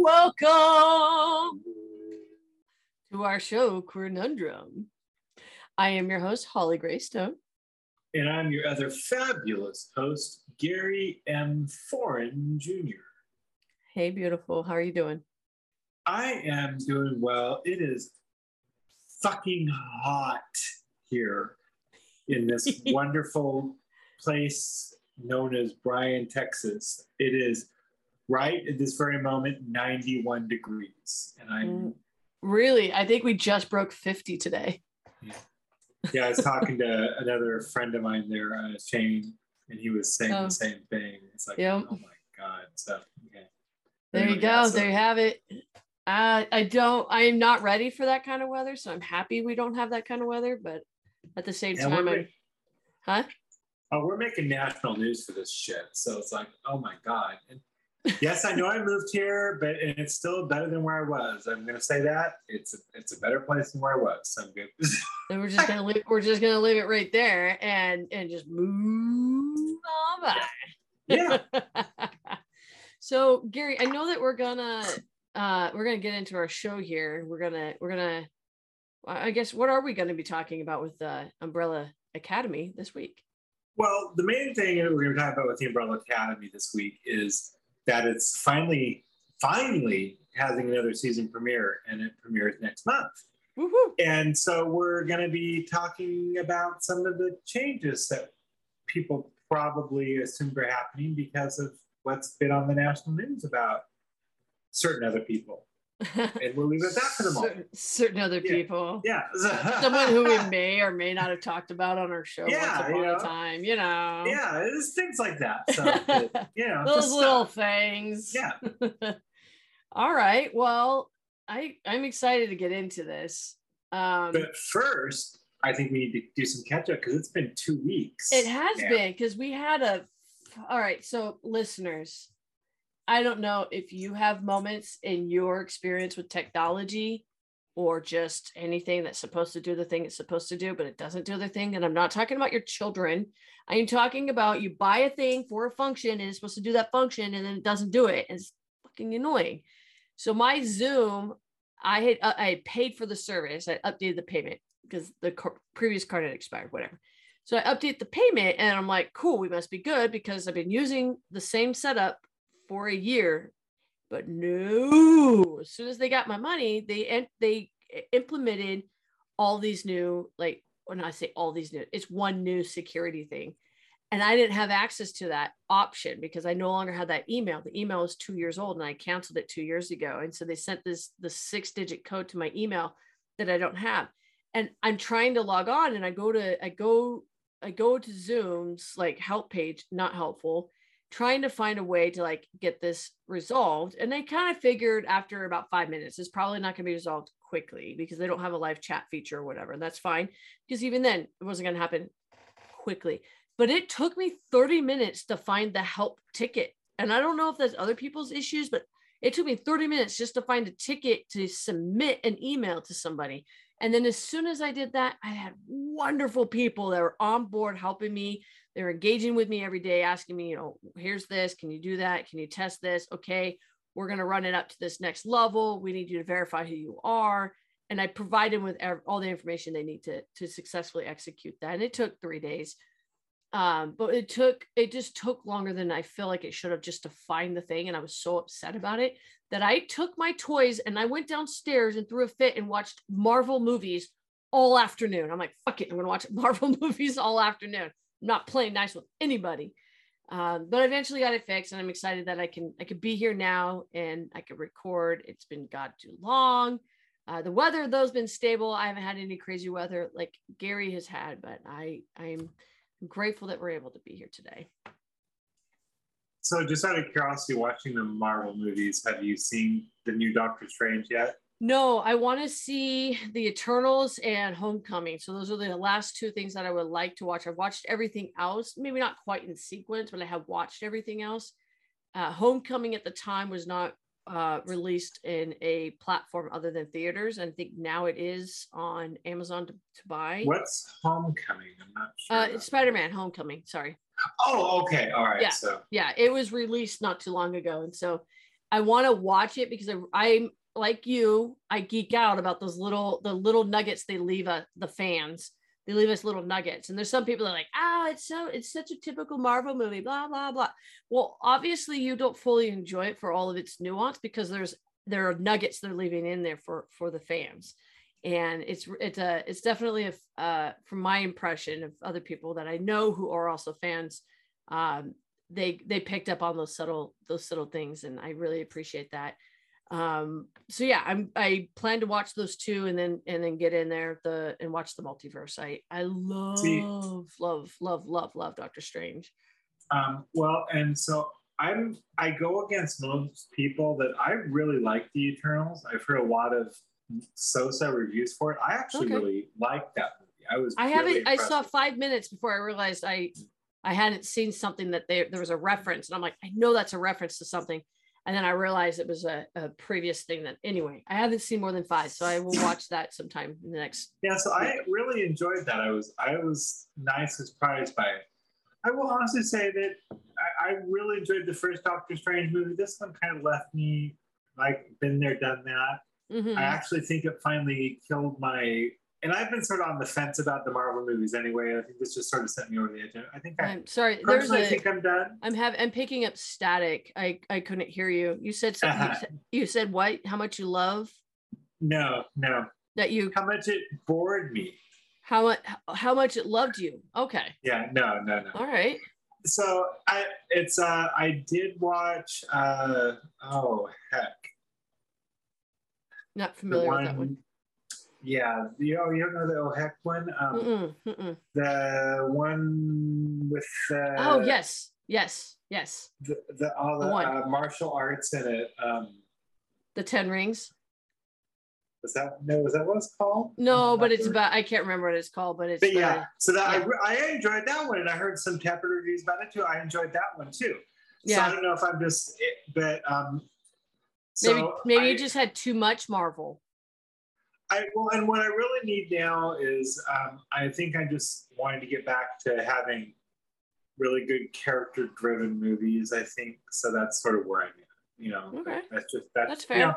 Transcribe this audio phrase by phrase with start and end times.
[0.00, 1.60] welcome
[3.12, 4.84] to our show, Queernundrum.
[5.76, 7.34] I am your host, Holly Greystone.
[8.14, 11.66] And I'm your other fabulous host, Gary M.
[11.90, 13.04] Foreign Jr.
[13.92, 14.62] Hey, beautiful.
[14.62, 15.20] How are you doing?
[16.06, 17.60] I am doing well.
[17.66, 18.12] It is
[19.22, 19.68] fucking
[20.02, 20.40] hot
[21.10, 21.56] here
[22.28, 23.76] in this wonderful
[24.22, 27.04] place known as Bryan, Texas.
[27.18, 27.68] It is
[28.30, 31.34] right at this very moment 91 degrees.
[31.40, 31.94] And I'm, Mm,
[32.42, 32.90] Really?
[32.90, 34.82] I think we just broke 50 today.
[35.20, 35.32] yeah,
[36.14, 39.34] yeah I was talking to another friend of mine there, uh, Shane,
[39.68, 40.44] and he was saying Oh.
[40.44, 41.18] the same thing.
[41.34, 41.84] It's like, Yep.
[41.90, 42.64] oh my God.
[42.76, 43.00] So,
[43.34, 43.42] yeah
[44.12, 44.64] There you go.
[44.64, 45.42] so- There you have it.
[46.06, 48.74] Uh, I don't, I am not ready for that kind of weather.
[48.74, 50.58] So I'm happy we don't have that kind of weather.
[50.60, 50.82] But
[51.36, 52.26] at the same time, I'm,
[53.04, 53.24] huh?
[53.92, 55.84] Oh, we're making national news for this shit.
[55.92, 57.34] So it's like, oh my God.
[57.50, 57.60] And
[58.20, 61.46] yes, I know I moved here, but and it's still better than where I was.
[61.46, 62.34] I'm gonna say that.
[62.48, 64.20] It's a, it's a better place than where I was.
[64.24, 64.68] So I'm good.
[65.30, 68.48] And we're just gonna leave, we're just gonna leave it right there and and just
[68.48, 69.78] move
[70.16, 70.40] on by.
[71.06, 71.38] yeah.
[72.98, 74.82] so Gary, I know that we're gonna
[75.36, 77.24] uh we're gonna get into our show here.
[77.28, 78.28] We're gonna we're gonna
[79.06, 82.92] I I guess what are we gonna be talking about with uh Umbrella Academy this
[82.92, 83.22] week?
[83.76, 86.98] Well, the main thing that we're gonna talk about with the Umbrella Academy this week
[87.04, 87.52] is
[87.86, 89.04] that it's finally,
[89.40, 93.10] finally having another season premiere and it premieres next month.
[93.58, 93.92] Woohoo!
[93.98, 98.30] And so we're going to be talking about some of the changes that
[98.86, 101.72] people probably assumed are happening because of
[102.04, 103.82] what's been on the national news about
[104.70, 105.66] certain other people.
[106.16, 107.66] And we'll leave it at that for the moment.
[107.74, 108.50] certain, other Yeah.
[108.52, 109.02] people.
[109.04, 109.22] Yeah.
[109.80, 112.88] Someone who we may or may not have talked about on our show Yeah, once
[112.88, 113.16] you upon know.
[113.16, 114.24] a time, you know.
[114.26, 115.60] yeah, it's things like that.
[115.74, 117.54] So, you know, Those little stuff.
[117.54, 118.34] things.
[118.34, 118.52] Yeah.
[119.92, 120.50] All right.
[120.54, 121.10] Well,
[121.48, 123.56] I I'm excited to get into this.
[123.92, 127.52] Um But first, I think we need to do some catch up because it's been
[127.56, 128.32] two weeks.
[128.32, 128.88] it has now.
[128.88, 130.06] been because we had a
[130.68, 132.29] all right, so listeners,
[133.06, 137.24] I don't know if you have moments in your experience with technology
[137.74, 140.98] or just anything that's supposed to do the thing it's supposed to do, but it
[140.98, 141.74] doesn't do the thing.
[141.74, 143.26] And I'm not talking about your children.
[143.68, 146.60] I am talking about you buy a thing for a function and it's supposed to
[146.60, 148.26] do that function and then it doesn't do it.
[148.28, 148.52] And it's
[148.82, 149.62] fucking annoying.
[150.16, 151.34] So my Zoom,
[151.82, 153.68] I had uh, I had paid for the service.
[153.68, 155.34] I updated the payment because the
[155.74, 156.98] previous card had expired, whatever.
[157.44, 160.54] So I update the payment and I'm like, cool, we must be good because I've
[160.54, 162.18] been using the same setup
[162.70, 163.52] for a year.
[164.08, 167.70] But no, as soon as they got my money, they they
[168.12, 168.84] implemented
[169.36, 173.54] all these new like when I say all these new, it's one new security thing.
[174.10, 177.62] And I didn't have access to that option because I no longer had that email.
[177.62, 180.18] The email is two years old and I canceled it two years ago.
[180.20, 182.96] And so they sent this the six digit code to my email
[183.38, 184.08] that I don't have.
[184.52, 187.22] And I'm trying to log on and I go to I go
[187.62, 190.70] I go to Zoom's like help page, not helpful,
[191.10, 193.96] trying to find a way to like get this resolved.
[193.98, 196.94] And I kind of figured after about five minutes, it's probably not going to be
[196.94, 199.72] resolved quickly because they don't have a live chat feature or whatever.
[199.72, 200.28] And that's fine
[200.66, 202.10] because even then it wasn't going to happen
[202.78, 203.22] quickly.
[203.58, 206.74] But it took me 30 minutes to find the help ticket.
[206.98, 208.84] And I don't know if that's other people's issues, but
[209.20, 212.94] it took me 30 minutes just to find a ticket to submit an email to
[212.94, 213.44] somebody.
[213.80, 217.46] And then as soon as I did that, I had wonderful people that were on
[217.46, 218.44] board helping me.
[218.74, 221.54] They were engaging with me every day, asking me, you know, here's this.
[221.54, 222.28] Can you do that?
[222.28, 223.06] Can you test this?
[223.12, 223.58] Okay,
[223.94, 225.80] we're going to run it up to this next level.
[225.80, 227.52] We need you to verify who you are.
[227.88, 228.76] And I provide them with
[229.06, 231.74] all the information they need to, to successfully execute that.
[231.74, 232.76] And it took three days.
[233.52, 236.82] Um, but it took, it just took longer than I feel like it should have
[236.82, 237.88] just to find the thing.
[237.88, 239.16] And I was so upset about it
[239.50, 243.00] that I took my toys and I went downstairs and threw a fit and watched
[243.10, 244.08] Marvel movies
[244.52, 245.30] all afternoon.
[245.30, 247.90] I'm like, fuck it, I'm gonna watch Marvel movies all afternoon.
[248.22, 249.74] Not playing nice with anybody.
[250.30, 252.98] Um, but I eventually got it fixed, and I'm excited that I can I can
[252.98, 255.22] be here now and I can record.
[255.26, 256.78] It's been god too long.
[257.26, 258.72] Uh, the weather though has been stable.
[258.72, 262.48] I haven't had any crazy weather like Gary has had, but I I'm
[263.08, 264.68] grateful that we're able to be here today.
[266.42, 270.66] So, just out of curiosity, watching the Marvel movies, have you seen the new Doctor
[270.68, 271.36] Strange yet?
[271.62, 275.18] No, I want to see the Eternals and Homecoming.
[275.18, 277.46] So those are the last two things that I would like to watch.
[277.46, 281.52] I've watched everything else, maybe not quite in sequence, but I have watched everything else.
[282.14, 283.92] Uh, Homecoming at the time was not
[284.26, 289.18] uh, released in a platform other than theaters, and I think now it is on
[289.26, 290.42] Amazon to, to buy.
[290.44, 291.74] What's Homecoming?
[291.82, 292.36] I'm not sure.
[292.36, 293.64] Uh, it's Spider-Man Homecoming.
[293.66, 293.98] Sorry.
[294.46, 295.10] Oh, okay.
[295.10, 295.42] All right.
[295.42, 295.50] Yeah.
[295.50, 298.20] So, yeah it was released not too long ago and so
[298.70, 302.78] i want to watch it because I, i'm like you i geek out about those
[302.78, 305.52] little the little nuggets they leave uh, the fans.
[305.86, 306.88] They leave us little nuggets.
[306.88, 309.74] And there's some people that are like ah it's so it's such a typical marvel
[309.74, 310.70] movie blah blah blah.
[311.08, 314.74] Well obviously you don't fully enjoy it for all of its nuance because there's
[315.06, 317.74] there are nuggets they're leaving in there for for the fans.
[318.22, 322.68] And it's it's a it's definitely a uh from my impression of other people that
[322.68, 324.22] i know who are also fans
[324.68, 325.14] um
[325.48, 328.04] they they picked up on those subtle those subtle things.
[328.04, 329.34] And i really appreciate that
[329.90, 333.72] um so yeah i'm i plan to watch those two and then and then get
[333.72, 336.88] in there the and watch the multiverse i i love See-
[337.40, 339.32] love love love love doctor strange
[339.92, 345.26] um, well, and so I'm I go against most people that I really like the
[345.30, 345.84] Eternals.
[345.92, 346.72] I've heard a lot of
[347.34, 348.58] Sosa reviews for it.
[348.64, 349.14] I actually Okay.
[349.16, 350.46] really liked that movie.
[350.48, 350.76] I was.
[350.78, 353.32] i really haven't i saw five minutes before i realized i
[353.82, 356.72] i hadn't seen something that there there was a reference and i'm like i know
[356.72, 357.80] that's a reference to something
[358.26, 361.60] and then i realized it was a, a previous thing that anyway i haven't seen
[361.60, 364.78] more than five so i will watch that sometime in the next Yeah, so I
[364.88, 365.80] really enjoyed that.
[365.80, 368.22] I was I was nice surprised by it.
[368.86, 369.92] I will honestly say that
[370.38, 372.74] I, I really enjoyed the first Doctor Strange movie.
[372.76, 374.16] This one kind of left me
[374.58, 376.00] like been there, done that.
[376.32, 376.56] Mhm.
[376.56, 378.88] I actually think it finally killed my.
[379.22, 381.76] And I've been sort of on the fence about the Marvel movies anyway.
[381.78, 383.24] I think this just sort of sent me over the edge.
[383.34, 385.38] I think I i'm sorry there's personally I a think I'm done.
[385.42, 387.12] I'm have I'm picking up static.
[387.16, 388.38] I I couldn't hear you.
[388.40, 389.00] You said something.
[389.00, 389.26] Uh-huh.
[389.52, 390.20] You, said, what?
[390.24, 391.12] How much you love
[391.82, 392.64] No, no.
[392.96, 394.74] that you How much it bored me.
[395.22, 395.58] how much
[395.94, 397.00] how much it loved you.
[397.14, 398.50] Okay, Yeah, no, no, no.
[398.54, 398.98] all right.
[399.44, 403.12] so I it's uh I did watch uh
[403.44, 404.32] oh heck
[406.34, 407.36] Not familiar one, with that one.
[408.22, 411.36] Yeah you know you don't know the oh heck one um Mm-mm, mm-mm.
[411.54, 416.10] the one with uh, oh yes, yes, yes.
[416.20, 419.14] the, the all the, The uh, martial arts in it um
[419.94, 420.70] The Ten Rings.
[422.02, 424.30] was that no was that what it's called No, but it's sure.
[424.32, 424.52] about.
[424.52, 425.80] I can't remember what it's called, but it's.
[425.80, 426.86] but the- yeah so that yeah.
[427.02, 429.80] I, I enjoyed that one and I heard some tepid reviews about it too I
[429.82, 430.76] enjoyed that one too
[431.26, 432.38] so I don't know if I'm just
[432.74, 433.42] but um
[434.42, 436.62] Maybe maybe I- you just had too much Marvel.
[437.70, 441.80] I well, and what I really need now is um, I think I just wanted
[441.80, 443.14] to get back to having
[443.98, 446.12] really good character-driven movies.
[446.12, 446.90] I think so.
[446.92, 447.74] That's sort of where I'm at.
[448.18, 448.80] You know, Okay.
[448.90, 449.78] that's just that's, That's you fair.
[449.78, 449.94] know,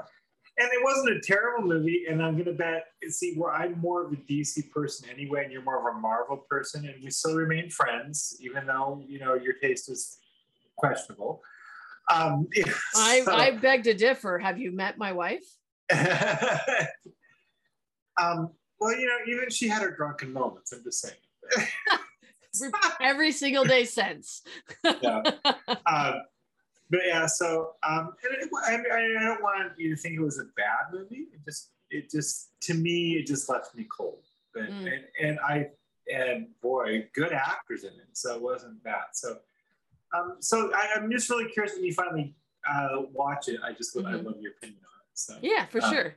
[0.59, 2.05] and it wasn't a terrible movie.
[2.09, 5.63] And I'm gonna bet see where I'm more of a DC person anyway, and you're
[5.63, 9.53] more of a Marvel person, and we still remain friends, even though you know your
[9.53, 10.17] taste is
[10.77, 11.41] questionable.
[12.13, 12.47] Um,
[12.95, 14.37] I so- I beg to differ.
[14.37, 15.43] Have you met my wife?
[18.21, 20.71] um, well, you know, even she had her drunken moments.
[20.73, 21.15] I'm just saying.
[23.01, 24.43] Every single day since.
[25.01, 25.23] Yeah.
[25.85, 26.21] um,
[26.89, 30.21] but yeah, so um, and it, I, I I don't want you to think it
[30.21, 31.27] was a bad movie.
[31.33, 34.19] It just, it just, to me, it just left me cold.
[34.55, 34.85] And, Mm.
[34.93, 35.69] and, and I,
[36.13, 39.05] and boy, good actors in it, so it wasn't bad.
[39.13, 39.37] So,
[40.13, 42.35] um, so I, I'm just really curious when you finally
[42.69, 43.59] uh, watch it.
[43.63, 44.25] I just, I Mhm.
[44.25, 45.07] love your opinion on it.
[45.15, 46.15] So Yeah, for Um, sure.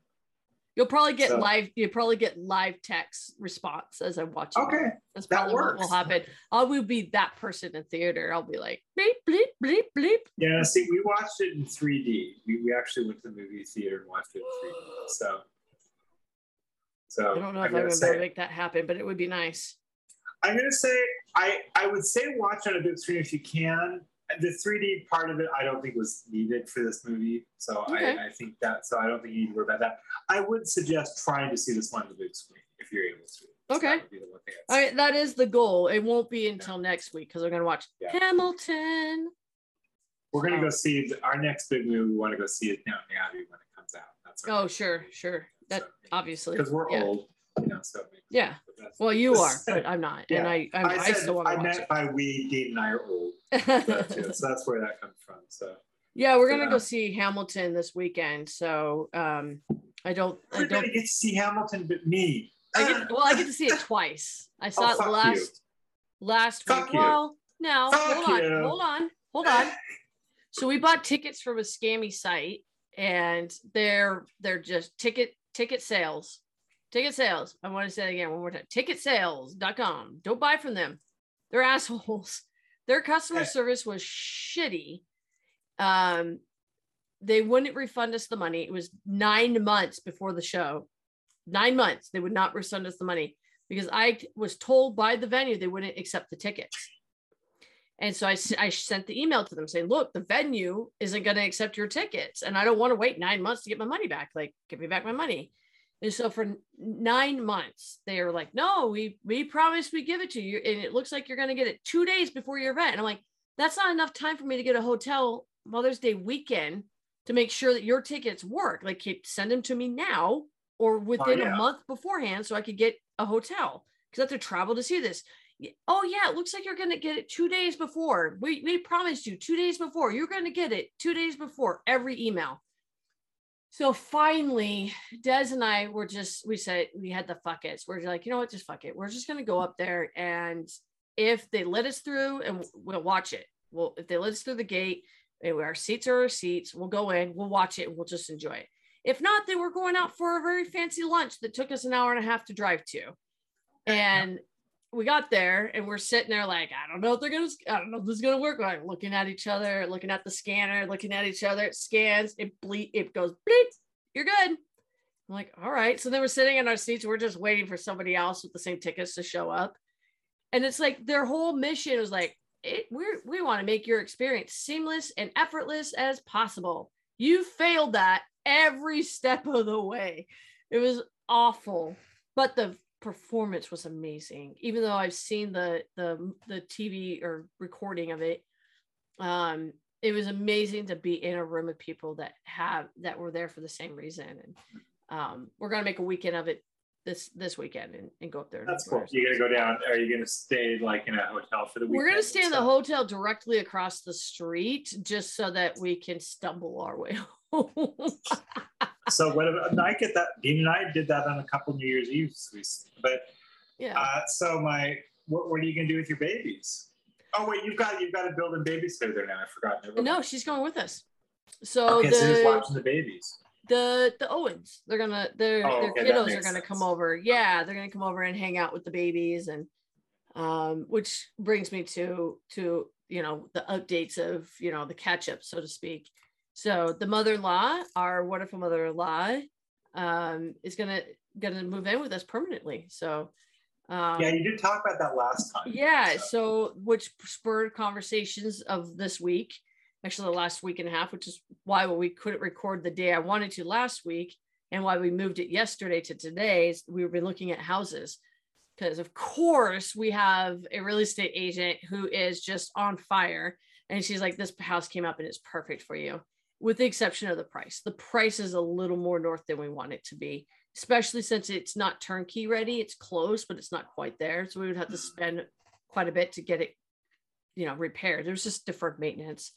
[0.77, 1.69] You'll probably get so- live.
[1.75, 4.63] You'll probably get live text response as I'm watching.
[4.65, 6.23] okay, that's that probably what will happen.
[6.53, 8.33] I will be that person in theater.
[8.33, 10.19] I'll be like bleep bleep bleep bleep.
[10.37, 10.63] yeah.
[10.63, 12.35] See, we watched it in 3D.
[12.47, 14.75] We, we actually went to the movie theater and watched it in 3D.
[15.09, 15.39] So,
[17.09, 19.17] so I don't know if I'm gonna gonna say- make that happen, but it would
[19.17, 19.77] be nice.
[20.43, 20.95] I'm gonna say
[21.35, 24.03] I I would say watch on a big screen if you can.
[24.41, 28.17] The 3D part of it, I don't think was needed for this movie, so Okay.
[28.19, 28.85] I, I think that.
[28.85, 30.01] So I don't think you need to worry about that.
[30.29, 33.25] I would suggest trying to see this one on the big screen if you're able
[33.27, 33.75] to.
[33.77, 33.87] Okay.
[33.97, 35.87] that would be the one thing I'd All right, that is the goal.
[35.89, 38.11] It won't be until next week because we're gonna watch Yeah.
[38.19, 39.31] Hamilton.
[40.33, 42.11] We're gonna so- go um, see the, our next big movie.
[42.13, 44.03] We want to go see it Downton Abbey when it comes out.
[44.25, 45.47] That's Oh, sure, sure.
[45.69, 46.57] That obviously.
[46.57, 47.03] because we're yeah.
[47.03, 47.29] old,
[47.61, 47.79] you know.
[47.83, 48.55] So Yeah.
[48.99, 51.53] Well, you are, but I'm not, and I I'm, I, I, said, still want I
[51.53, 53.33] to watch meant by we, Dean and I are old.
[53.53, 54.33] So, too.
[54.33, 55.37] so that's where that comes from.
[55.49, 55.77] So
[56.15, 56.71] yeah, we're gonna Yeah.
[56.71, 58.49] go see Hamilton this weekend.
[58.49, 59.61] So um,
[60.05, 62.53] I don't I don't get to see Hamilton, but me.
[62.75, 64.49] I get well, I get to see it twice.
[64.61, 65.37] I saw Oh, it last
[66.21, 66.27] you.
[66.27, 66.95] last Fuck week.
[66.95, 66.99] you.
[67.01, 68.59] Well, no, Fuck hold on, you.
[68.63, 69.67] hold on, hold on.
[70.51, 72.61] So we bought tickets from a scammy site,
[72.99, 76.41] and they're they're just ticket ticket sales,
[76.97, 77.55] ticket sales.
[77.63, 78.63] I want to say it again one more time.
[78.71, 80.21] Ticket Ticketsales.com.
[80.23, 80.99] Don't buy from them.
[81.51, 82.43] They're assholes.
[82.89, 83.49] Their customer Okay.
[83.51, 85.03] service was shitty.
[85.79, 86.39] Um,
[87.21, 88.63] they wouldn't refund us the money.
[88.63, 90.89] It was nine months before the show.
[91.47, 93.37] Nine months they would not refund us the money
[93.69, 96.77] because I was told by the venue they wouldn't accept the tickets.
[97.99, 101.37] And so I, I sent the email to them saying, look, the venue isn't going
[101.37, 102.43] to accept your tickets.
[102.43, 104.31] And I don't want to wait nine months to get my money back.
[104.35, 105.51] Like, give me back my money.
[106.03, 110.31] And so for nine months, they were like, no, we, we promise we give it
[110.31, 110.59] to you.
[110.59, 112.93] And it looks like you're going to get it two days before your event.
[112.93, 113.21] And I'm like,
[113.57, 116.85] that's not enough time for me to get a hotel Mother's Day weekend
[117.27, 118.83] to make sure that your tickets work.
[118.85, 120.43] Like, send them to me now
[120.79, 121.55] or oh, within yeah.
[121.55, 124.83] a month beforehand so I could get a hotel because I have to travel to
[124.83, 125.23] see this.
[125.89, 128.37] Oh yeah, it looks like you're gonna get it two days before.
[128.41, 130.13] We we promised you two days before.
[130.13, 132.61] You're gonna get it two days before every email.
[133.71, 137.83] So finally, Des and I were just we said we had the fuck it.
[137.87, 138.97] We're like, you know what, just fuck it.
[138.97, 140.69] We're just gonna go up there and
[141.17, 143.47] if they let us through and we'll watch it.
[143.71, 145.05] Well, if they let us through the gate,
[145.43, 148.31] and our seats are our seats, we'll go in, we'll watch it, and we'll just
[148.31, 148.69] enjoy it.
[149.05, 151.93] If not, then we're going out for a very fancy lunch that took us an
[151.93, 153.13] hour and a half to drive to.
[153.87, 154.41] And
[154.97, 157.79] we got there and we're sitting there like, I don't know if they're gonna, I
[157.79, 158.59] don't know if this is gonna work.
[158.59, 161.65] Like looking at each other, looking at the scanner, looking at each other.
[161.65, 163.65] It scans, it bleep, it goes bleep.
[164.15, 164.51] You're good.
[164.51, 166.01] I'm like, all right.
[166.01, 167.05] So then we're sitting in our seats.
[167.05, 169.77] We're just waiting for somebody else with the same tickets to show up.
[170.53, 174.01] And it's like their whole mission was like, it, we're, we want to make your
[174.01, 176.91] experience seamless and effortless as possible.
[177.19, 180.27] You failed that every step of the way.
[180.71, 181.97] It was awful,
[182.35, 182.77] but the
[183.07, 184.57] performance was amazing.
[184.59, 188.43] Even though I've seen the the the TV or recording of it,
[189.21, 189.73] um,
[190.03, 193.49] it was amazing to be in a room of people that have that were there
[193.49, 194.27] for the same reason.
[194.27, 194.55] And
[195.09, 196.65] um, we're gonna make a weekend of it
[197.05, 198.65] this this weekend and, and go up there.
[198.67, 199.05] That's cool.
[199.13, 199.79] You're gonna go down.
[199.89, 201.97] Are you gonna stay like in a hotel for the weekend?
[201.97, 206.19] we're gonna stay in the hotel directly across the street just so that we can
[206.19, 207.17] stumble our way.
[209.09, 210.29] So what about, I get that.
[210.43, 213.21] Dean and I did that on a couple New Year's Eves, but
[213.79, 213.95] yeah.
[213.97, 214.97] uh, so my,
[215.29, 216.89] what, what are you gonna do with your babies?
[217.39, 219.39] Oh wait, you've got you've got a built-in babysitter there now.
[219.43, 219.85] I forgot.
[219.85, 221.05] Never no, she's going with us.
[221.63, 223.39] So Okay, so the watching the babies?
[223.69, 226.67] the the Owens, they're gonna their Oh, their okay, kiddos are gonna sense.
[226.67, 227.17] come over.
[227.17, 229.67] Yeah, they're gonna come over and hang out with the babies and
[230.35, 235.29] um which brings me to to you know the updates of you know the catch
[235.29, 236.09] up so to speak.
[236.57, 239.41] So the mother-in-law, our wonderful mother-in-law,
[239.95, 241.03] um, is gonna
[241.39, 242.87] gonna move in with us permanently.
[242.89, 243.31] So
[243.91, 245.71] um Yeah, you did talk about that last time.
[245.73, 249.53] yeah So- so which spurred conversations of this week
[250.03, 253.13] actually the last week and a half which is why we couldn't record the day
[253.13, 254.35] i wanted to last week
[254.73, 258.19] and why we moved it yesterday to today is we've been looking at houses
[258.77, 263.57] because of course we have a real estate agent who is just on fire
[263.89, 266.21] and she's like this house came up and it's perfect for you
[266.61, 267.83] with the exception of the price.
[267.85, 270.47] The price is a little more north than we want it to be
[270.77, 272.81] especially since it's not turnkey ready.
[272.81, 274.47] It's close but it's not quite there.
[274.49, 275.45] So we would have to spend
[275.89, 276.75] quite a bit to get it
[277.55, 278.27] you know repaired.
[278.27, 279.53] There's just deferred maintenance.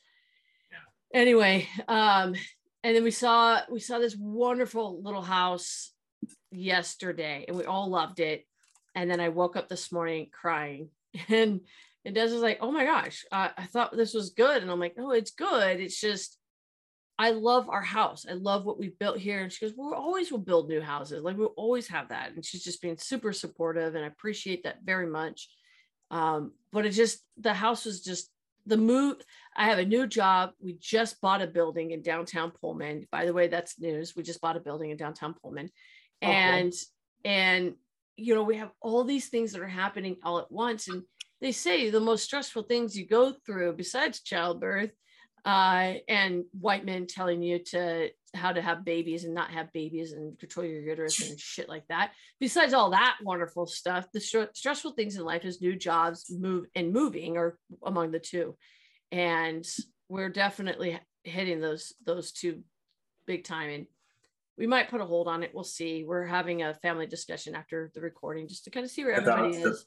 [1.14, 2.36] Anyway um
[2.84, 5.92] and then we saw we saw this wonderful little house
[6.52, 8.46] yesterday and we all loved it.
[8.96, 10.90] And then i woke up this morning crying
[11.28, 11.62] and
[12.06, 14.62] and Des was like oh my gosh uh, i thought this was good.
[14.62, 15.82] And i'm like no it's good.
[15.82, 16.39] It's just
[17.20, 18.26] I love our house.
[18.28, 19.42] I love what we've built here.
[19.42, 21.22] And she goes, well, we always will build new houses.
[21.22, 22.32] Like we'll always have that.
[22.34, 23.96] And she's just being super supportive.
[23.96, 25.50] And I appreciate that very much.
[26.12, 28.32] Um, but it just, the house was just
[28.66, 29.18] the move.
[29.54, 30.52] I have a new job.
[30.64, 33.06] We just bought a building in downtown Pullman.
[33.12, 34.16] By the way, that's news.
[34.16, 35.70] We just bought a building in downtown Pullman.
[36.22, 36.26] Oh.
[36.26, 36.74] And,
[37.26, 37.74] and,
[38.16, 40.88] you know, we have all these things that are happening all at once.
[40.88, 41.04] And
[41.42, 44.92] they say the most stressful things you go through besides childbirth
[45.46, 50.14] uh, and white men telling you to how to have babies and not have babies
[50.14, 52.12] and control your uterus and shit like that.
[52.40, 56.66] Besides all that wonderful stuff, the str- stressful things in life is new jobs, move
[56.76, 58.56] and moving are among the two,
[59.12, 59.66] and
[60.08, 62.64] we're definitely hitting those those two
[63.26, 63.70] big time.
[63.70, 63.86] And
[64.58, 65.52] we might put a hold on it.
[65.54, 66.04] We'll see.
[66.04, 69.56] We're having a family discussion after the recording just to kind of see where everybody
[69.56, 69.86] is.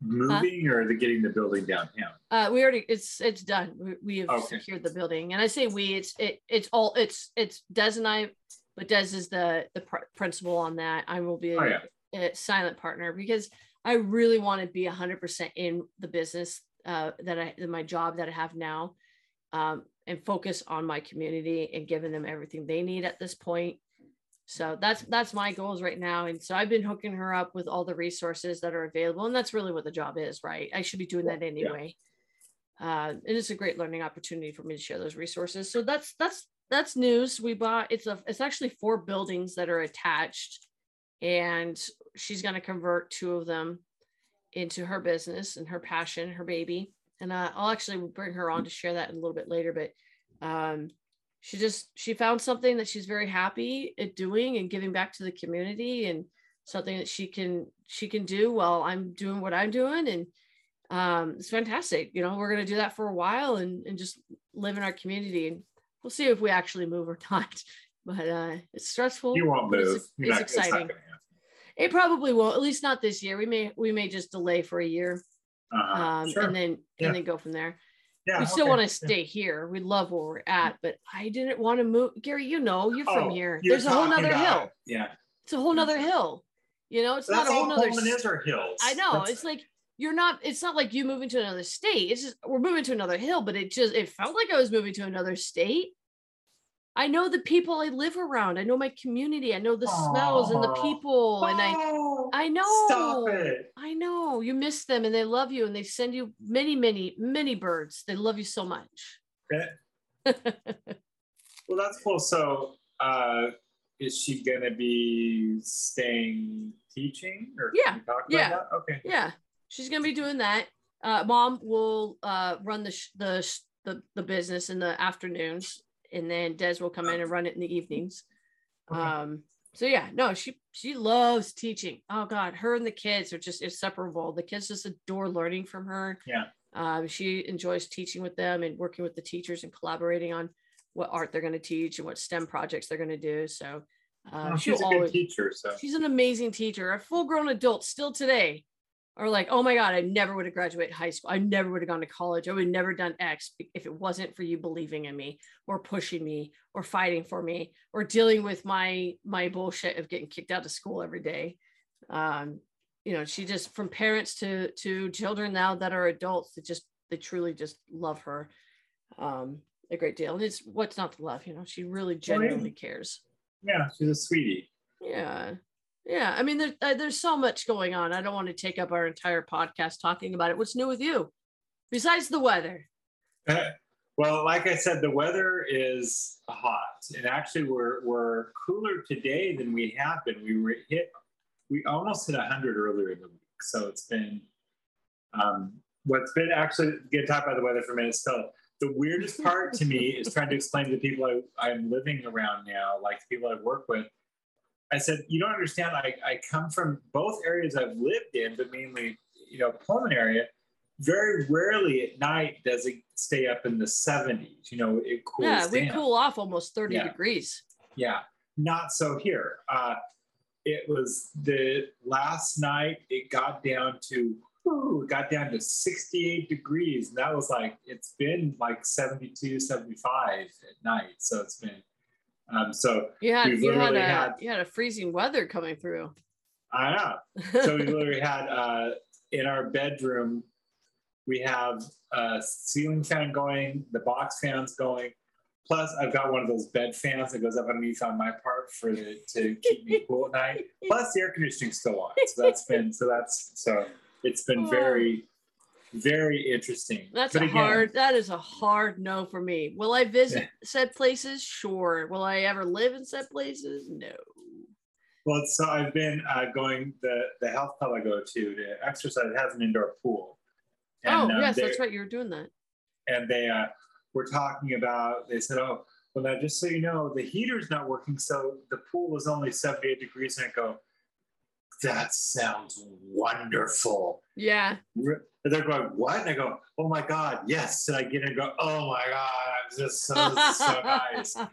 [0.00, 2.10] Moving or the getting the building downtown?
[2.30, 3.72] Uh, we already it's it's done.
[3.78, 4.58] We, we have Okay.
[4.58, 5.94] secured the building, and I say we.
[5.94, 8.30] It's it it's all it's it's Des and I,
[8.76, 11.04] but Des is the the pr- principal on that.
[11.08, 12.20] I will be a, Oh, yeah.
[12.30, 13.48] a silent partner because
[13.84, 18.18] I really want to be hundred percent in the business uh, that I my job
[18.18, 18.94] that I have now.
[19.52, 23.78] Um, and focus on my community and giving them everything they need at this point.
[24.46, 26.26] So that's that's my goals right now.
[26.26, 29.26] And so I've been hooking her up with all the resources that are available.
[29.26, 30.70] And that's really what the job is, right?
[30.74, 31.96] I should be doing that anyway.
[32.80, 35.70] Uh, and it's a great learning opportunity for me to share those resources.
[35.70, 37.40] So that's that's that's news.
[37.40, 40.66] We bought it's a it's actually four buildings that are attached,
[41.22, 41.80] and
[42.16, 43.78] she's gonna convert two of them
[44.52, 46.92] into her business and her passion, her baby.
[47.20, 49.72] And uh, I'll actually bring her on to share that a little bit later.
[49.72, 50.90] But um,
[51.46, 55.24] she just she found something that she's very happy at doing and giving back to
[55.24, 56.24] the community and
[56.64, 60.08] something that she can she can do while I'm doing what I'm doing.
[60.08, 60.26] And
[60.88, 62.12] um, it's fantastic.
[62.14, 64.18] You know, we're gonna do that for a while and and just
[64.54, 65.48] live in our community.
[65.48, 65.62] And
[66.02, 67.62] we'll see if we actually move or not.
[68.06, 69.36] But uh, it's stressful.
[69.36, 69.96] You won't move.
[69.96, 70.86] It's, it's not- exciting.
[70.88, 71.00] gonna.
[71.76, 72.54] It probably won't.
[72.54, 73.36] At least not this year.
[73.36, 75.20] We may we may just delay for a year,
[75.70, 76.02] Uh-huh.
[76.02, 76.44] um, Sure.
[76.44, 77.08] and then Yeah.
[77.08, 77.76] and then go from there.
[78.26, 78.70] Yeah, we still okay.
[78.70, 79.66] want to stay here.
[79.66, 80.78] We love where we're at, mm.
[80.82, 82.12] but I didn't want to move.
[82.20, 83.60] Gary, you know, you're from Oh, here.
[83.62, 84.70] you're There's a whole talking nother about- hill.
[84.86, 85.06] Yeah.
[85.44, 86.42] It's a whole nother hill.
[86.90, 87.88] You know, it's That's not a whole all nother.
[87.88, 88.78] Pullman s- is are hills.
[88.82, 89.12] I know.
[89.12, 89.62] That's- It's like
[89.98, 90.40] you're not.
[90.42, 92.10] It's not like you moving to another state.
[92.10, 94.70] It's just we're moving to another hill, but it just it felt like I was
[94.70, 95.88] moving to another state.
[96.96, 98.58] I know the people I live around.
[98.58, 99.54] I know my community.
[99.54, 102.62] I know the smells and the people, and I Oh, I know.
[102.86, 103.72] Stop it.
[103.76, 107.14] I know you miss them and they love you and they send you many, many,
[107.18, 108.04] many birds.
[108.06, 109.20] They love you so much.
[109.52, 109.66] Okay.
[111.68, 112.18] well, that's cool.
[112.18, 113.48] So, uh,
[114.00, 118.48] is she gonna be staying teaching or Yeah, you talk about yeah.
[118.50, 118.68] that?
[118.74, 119.00] Okay.
[119.04, 119.30] yeah,
[119.68, 120.66] she's gonna be doing that.
[121.02, 125.82] Uh, Mom will uh, run the, sh- the sh- the the business in the afternoons,
[126.12, 128.24] and then Des will come in and run it in the evenings.
[128.90, 129.00] Okay.
[129.00, 129.42] Um,
[129.74, 132.00] so yeah, no, she she loves teaching.
[132.08, 134.32] Oh God, her and the kids are just inseparable.
[134.32, 136.18] The kids just adore learning from her.
[136.26, 136.44] Yeah.
[136.74, 140.50] Um, she enjoys teaching with them and working with the teachers and collaborating on
[140.92, 143.46] what art they're going to teach and what STEM projects they're going to do.
[143.48, 143.82] So
[144.32, 146.92] uh, Oh, she's a good always teacher, so she's an amazing teacher.
[146.92, 148.64] A full grown adult still today
[149.16, 151.30] are like, oh my God, I never would have graduated high school.
[151.30, 152.48] I never would have gone to college.
[152.48, 155.78] I would have never done X if it wasn't for you believing in me or
[155.78, 160.50] pushing me or fighting for me or dealing with my my bullshit of getting kicked
[160.50, 161.56] out of school every day.
[162.10, 162.58] Um,
[163.04, 166.82] you know, she just from parents to to children now that are adults that just
[167.10, 168.48] they truly just love her
[169.18, 169.58] um
[169.90, 170.34] a great deal.
[170.34, 173.20] And it's what's not to love, you know, she really genuinely cares.
[173.62, 174.70] yeah, she's a sweetie.
[175.00, 175.54] Yeah.
[176.06, 176.34] Yeah.
[176.36, 178.12] I mean, there, uh, there's so much going on.
[178.12, 180.58] I don't want to take up our entire podcast talking about it.
[180.58, 181.32] What's new with you
[181.90, 182.88] besides the weather?
[184.16, 189.72] well, like I said, the weather is hot, and actually, we're we're cooler today than
[189.72, 190.42] we have been.
[190.42, 191.10] We were hit,
[191.70, 194.40] we almost hit hundred earlier in the week, so it's been.
[195.40, 195.74] Um,
[196.06, 198.50] what's been actually get talk about the weather for a minute still.
[198.80, 202.22] The weirdest part to me is trying to explain to the people I, I'm living
[202.26, 204.06] around now, like the people I work with.
[204.94, 205.92] I said, you don't understand.
[205.96, 209.18] I, I come from both areas I've lived in, but mainly,
[209.50, 210.44] you know, Pullman area.
[211.00, 214.70] Very rarely at night does it stay up in the 70s.
[214.70, 215.94] You know, it cools yeah, we down.
[215.94, 217.08] cool off almost 30 Yeah.
[217.08, 217.62] degrees.
[217.96, 218.20] Yeah,
[218.56, 219.56] not so here.
[219.68, 219.96] Uh,
[220.64, 222.98] it was the last night.
[223.10, 227.76] It got down to ooh, it got down to 68 degrees, and that was like
[227.84, 230.48] it's been like 72, 75 at
[230.84, 231.14] night.
[231.18, 231.82] So it's been
[232.48, 236.12] um, so You had you had a had- you had a freezing weather coming through.
[236.72, 237.62] I know.
[237.62, 238.90] so we literally had uh,
[239.32, 240.42] in our bedroom
[241.26, 245.10] we have a ceiling fan going the box fans going
[245.66, 248.70] plus i've got one of those bed fans that goes up underneath on my part
[248.78, 252.42] for the, to keep me cool at night plus the air conditioning's still on so
[252.42, 253.86] that's been so that's so
[254.22, 255.24] it's been very
[255.94, 259.74] very interesting That's But a again, hard that is a hard no for me.
[259.76, 261.42] Will I visit said places?
[261.42, 262.06] Sure.
[262.10, 263.88] Will I ever live in said places?
[263.90, 264.12] No.
[265.26, 269.24] well so i've been uh, going the the health club i go to to exercise
[269.26, 270.38] it has an indoor pool
[271.06, 271.92] oh, um, yes, that's right.
[271.92, 272.48] You were doing that.
[273.08, 273.66] and they uh,
[274.14, 277.88] were talking about they said oh well now just so you know the heater's not
[277.88, 280.76] working so the pool is only 78 degrees and i go
[281.82, 284.76] that sounds wonderful Yeah.
[284.96, 286.20] And they're going what?
[286.20, 287.88] And i go oh my god yes.
[287.88, 289.30] And i get in and go oh my god
[289.64, 291.36] i'm just so this is so nice.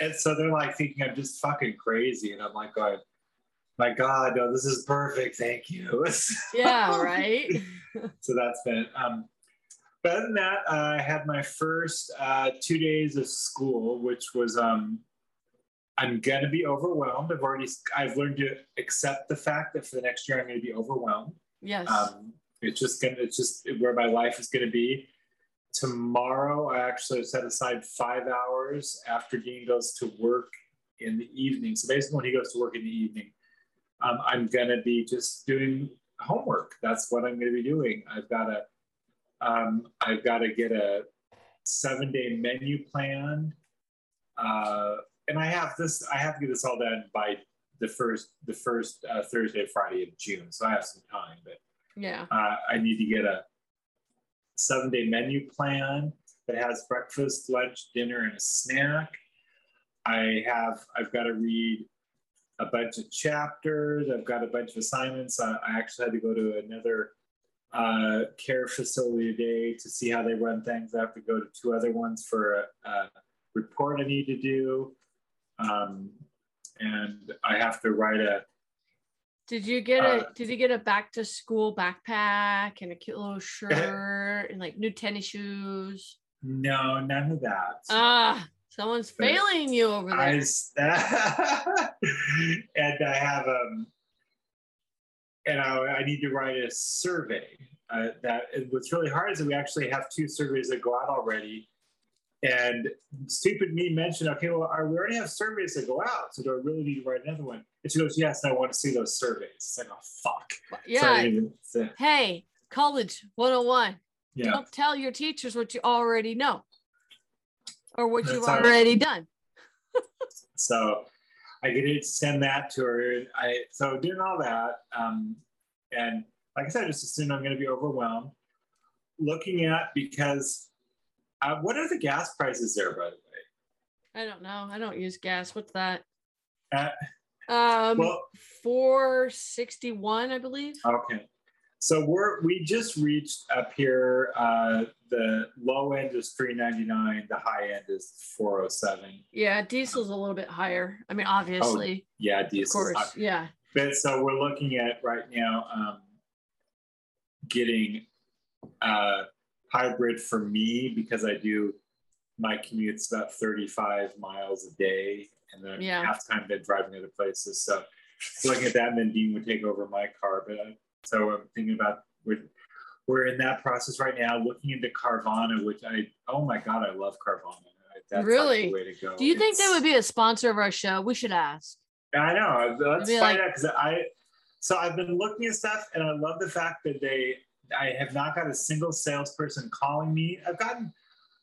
[0.00, 2.32] And so they're like thinking i'm just fucking crazy.
[2.32, 2.98] And i'm like going
[3.78, 5.36] my god no this is perfect.
[5.36, 6.04] Thank you.
[6.54, 7.50] Yeah, right.
[8.20, 9.26] so that's been um
[10.02, 14.26] but other than that uh, i had my first uh, two days of school which
[14.34, 14.98] was um
[15.96, 17.32] i'm gonna be overwhelmed.
[17.32, 20.60] I've already i've learned to accept the fact that for the next year i'm gonna
[20.60, 21.88] be overwhelmed Yes.
[21.90, 25.08] um it's just gonna it's just where my life is gonna be
[25.72, 30.52] tomorrow, I actually set aside five hours after Dean goes to work
[31.00, 31.76] in the evening.
[31.76, 33.30] So basically, when he goes to work in the evening,
[34.00, 35.90] um, I'm gonna be just doing
[36.20, 36.74] homework.
[36.82, 38.02] That's what I'm gonna be doing.
[38.10, 38.62] I've got to,
[39.40, 41.04] um, I've got to get a
[41.64, 43.54] seven day menu plan,
[44.36, 44.96] uh,
[45.28, 46.06] and I have this.
[46.12, 47.36] I have to get this all done by
[47.80, 50.50] the first, the first uh, Thursday, Friday of June.
[50.50, 51.58] So I have some time, but
[51.96, 52.26] Yeah.
[52.30, 53.44] uh, I need to get a
[54.56, 56.12] seven day menu plan
[56.46, 59.12] that has breakfast, lunch, dinner, and a snack.
[60.06, 61.86] I have, I've got to read
[62.58, 64.08] a bunch of chapters.
[64.10, 65.38] I've got a bunch of assignments.
[65.38, 67.10] I, I actually had to go to another
[67.72, 70.94] uh, care facility today to see how they run things.
[70.94, 73.10] I have to go to two other ones for a, a
[73.54, 74.96] report I need to do.
[75.58, 76.10] Um,
[76.80, 78.44] and I have to write a,
[79.46, 82.94] Did you get Uh, a Did you get a back to school backpack and a
[82.94, 86.18] cute little shirt and like new tennis shoes?
[86.42, 87.82] no, none of that.
[87.90, 90.20] Ah, someone's But failing you over there.
[90.20, 90.30] I
[92.76, 93.86] and I have um
[95.46, 97.48] and I, I need to write a survey.
[97.90, 101.08] Uh, that what's really hard is that we actually have two surveys that go out
[101.08, 101.68] already.
[102.42, 102.88] And
[103.26, 106.52] stupid me mentioned, okay, well, I, we already have surveys that go out, so do
[106.52, 107.64] I really need to write another one?
[107.82, 109.50] And she goes, yes, I want to see those surveys.
[109.56, 110.52] It's like, oh fuck.
[110.70, 111.22] So I yeah.
[111.24, 113.96] even- so, hey, college 101.
[114.34, 114.52] yeah.
[114.52, 116.64] Don't tell your teachers what you already know
[117.96, 118.64] or what you've all right.
[118.64, 119.26] already done.
[120.54, 121.04] So
[121.62, 123.22] I get to send that to her.
[123.36, 125.36] I so doing all that, um,
[125.92, 126.24] and
[126.56, 128.30] like I said, I just assumed I'm going to be overwhelmed.
[129.20, 130.67] Looking at because
[131.42, 134.22] uh, what are the gas prices there, by the way?
[134.22, 134.68] I don't know.
[134.70, 135.54] I don't use gas.
[135.54, 136.02] What's that?
[136.74, 136.90] Uh,
[137.48, 138.20] Um, well,
[138.62, 140.74] 461, I believe.
[140.84, 141.26] okay.
[141.80, 144.32] So we're we just reached up here.
[144.36, 147.28] Uh, the low end is 399.
[147.30, 149.22] The high end is 407.
[149.30, 150.98] Yeah, diesel's a little bit higher.
[151.08, 152.80] I mean, obviously, Yeah, of diesel.
[152.80, 153.16] course.
[153.16, 153.46] Yeah.
[153.76, 155.98] But so we're looking at right now um,
[157.48, 158.06] getting
[158.82, 159.22] uh,
[159.72, 161.74] hybrid for me because I do
[162.38, 166.04] my commute's about 35 miles a day, and then Yeah.
[166.04, 167.62] half the time been driving other places.
[167.62, 167.82] So
[168.44, 170.44] looking at that, and then Dean would take over my car.
[170.46, 172.44] But I, so I'm thinking about we're
[173.08, 176.92] we're in that process right now, looking into Carvana, which I oh my god, I
[176.94, 177.64] love Carvana.
[178.10, 178.66] That's Really?
[178.68, 179.16] the way to go.
[179.16, 181.02] Do you think they would be a sponsor of our show?
[181.02, 181.76] We should ask.
[182.14, 182.74] I know.
[182.80, 184.04] Let's find like- out because I.
[184.60, 187.36] So I've been looking at stuff, and I love the fact that they.
[187.78, 190.38] I have not got a single salesperson calling me.
[190.46, 190.92] I've gotten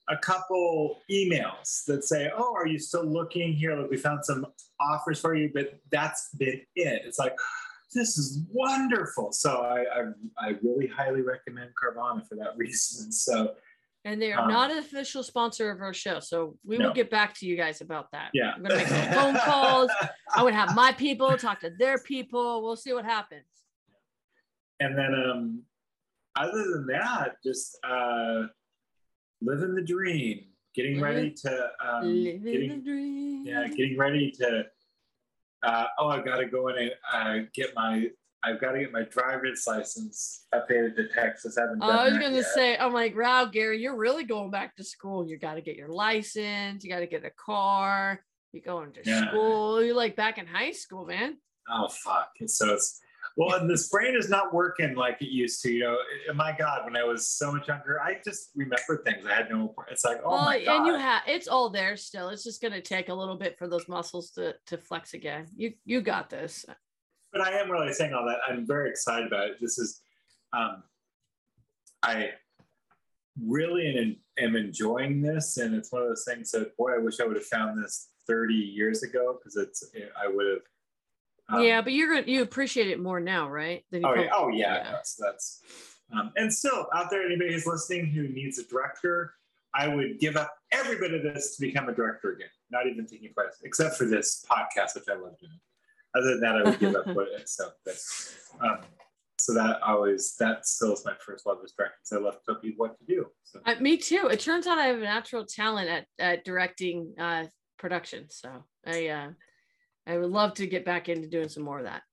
[0.08, 3.76] a couple emails that say, "Oh, are you still looking here?
[3.76, 4.46] Look, we found some
[4.80, 7.02] offers for you," but that's been it.
[7.06, 7.36] It's like.
[7.94, 9.32] This is wonderful.
[9.32, 13.10] So I, I, I really highly recommend Carvana for that reason.
[13.10, 13.54] So
[14.04, 16.20] And they are Um, not an official sponsor of our show.
[16.20, 18.32] So we will get back to you guys about that.
[18.34, 19.92] yeah, I'm going to make some phone calls.
[20.36, 22.62] I would have my people talk to their people.
[22.64, 23.46] We'll see what happens.
[24.82, 25.62] and then um
[26.36, 28.44] other than that just uh
[29.42, 30.40] living the dream
[30.74, 33.46] getting ready to um Living the dream.
[33.46, 34.64] yeah getting ready to
[35.64, 38.08] uh oh i've got to go in and uh get my
[38.44, 42.18] i've got to get my driver's license updated to texas I haven't done I was
[42.18, 42.46] gonna yet.
[42.46, 45.28] say, I'm like, wow, Gary, you're really going back to school.
[45.28, 46.84] You got to get your license.
[46.84, 48.22] You got to get a car.
[48.54, 49.28] You're going to Yeah.
[49.30, 49.84] school.
[49.84, 51.38] You're like back in high school, man.
[51.70, 53.00] oh fuck And so it's
[53.36, 55.98] well and this brain is not working like it used to you know
[56.34, 59.74] my god when i was so much younger i just remember things i had no
[59.92, 62.30] it's like oh well, my god and you have it's all there still.
[62.30, 65.48] It's just gonna take a little bit for those muscles to to flex again.
[65.56, 66.66] You you got this.
[67.32, 68.40] but I am really saying all that.
[68.48, 69.58] I'm very excited about it.
[69.60, 70.02] This is,
[70.54, 70.84] um,
[72.02, 72.32] I
[73.44, 77.20] really am, am enjoying this, and it's one of those things that boy, I wish
[77.20, 79.84] I would have found this 30 years ago because it's
[80.22, 80.60] I would have.
[81.50, 83.84] Um, yeah, but you're gonna you appreciate it more now, right?
[83.94, 84.92] Oh yeah, oh yeah, yeah.
[84.92, 85.62] That's, that's
[86.14, 89.34] um, and still out there, anybody who's listening who needs a director,
[89.74, 92.50] I would give up every bit of this to become a director again.
[92.72, 95.60] Not even thinking twice, except for this podcast, which I love doing.
[96.16, 97.70] Other than that, I would give up what so.
[97.84, 97.96] But,
[98.62, 98.78] um,
[99.38, 102.00] so that always that still is my first love is directing.
[102.04, 103.28] So I love to tell people what to do.
[103.44, 104.30] So Uh, me too.
[104.32, 107.46] It turns out I have a natural talent at at directing uh
[107.78, 108.28] production.
[108.30, 109.30] So I uh
[110.08, 112.04] I would love to get back into doing some more of that.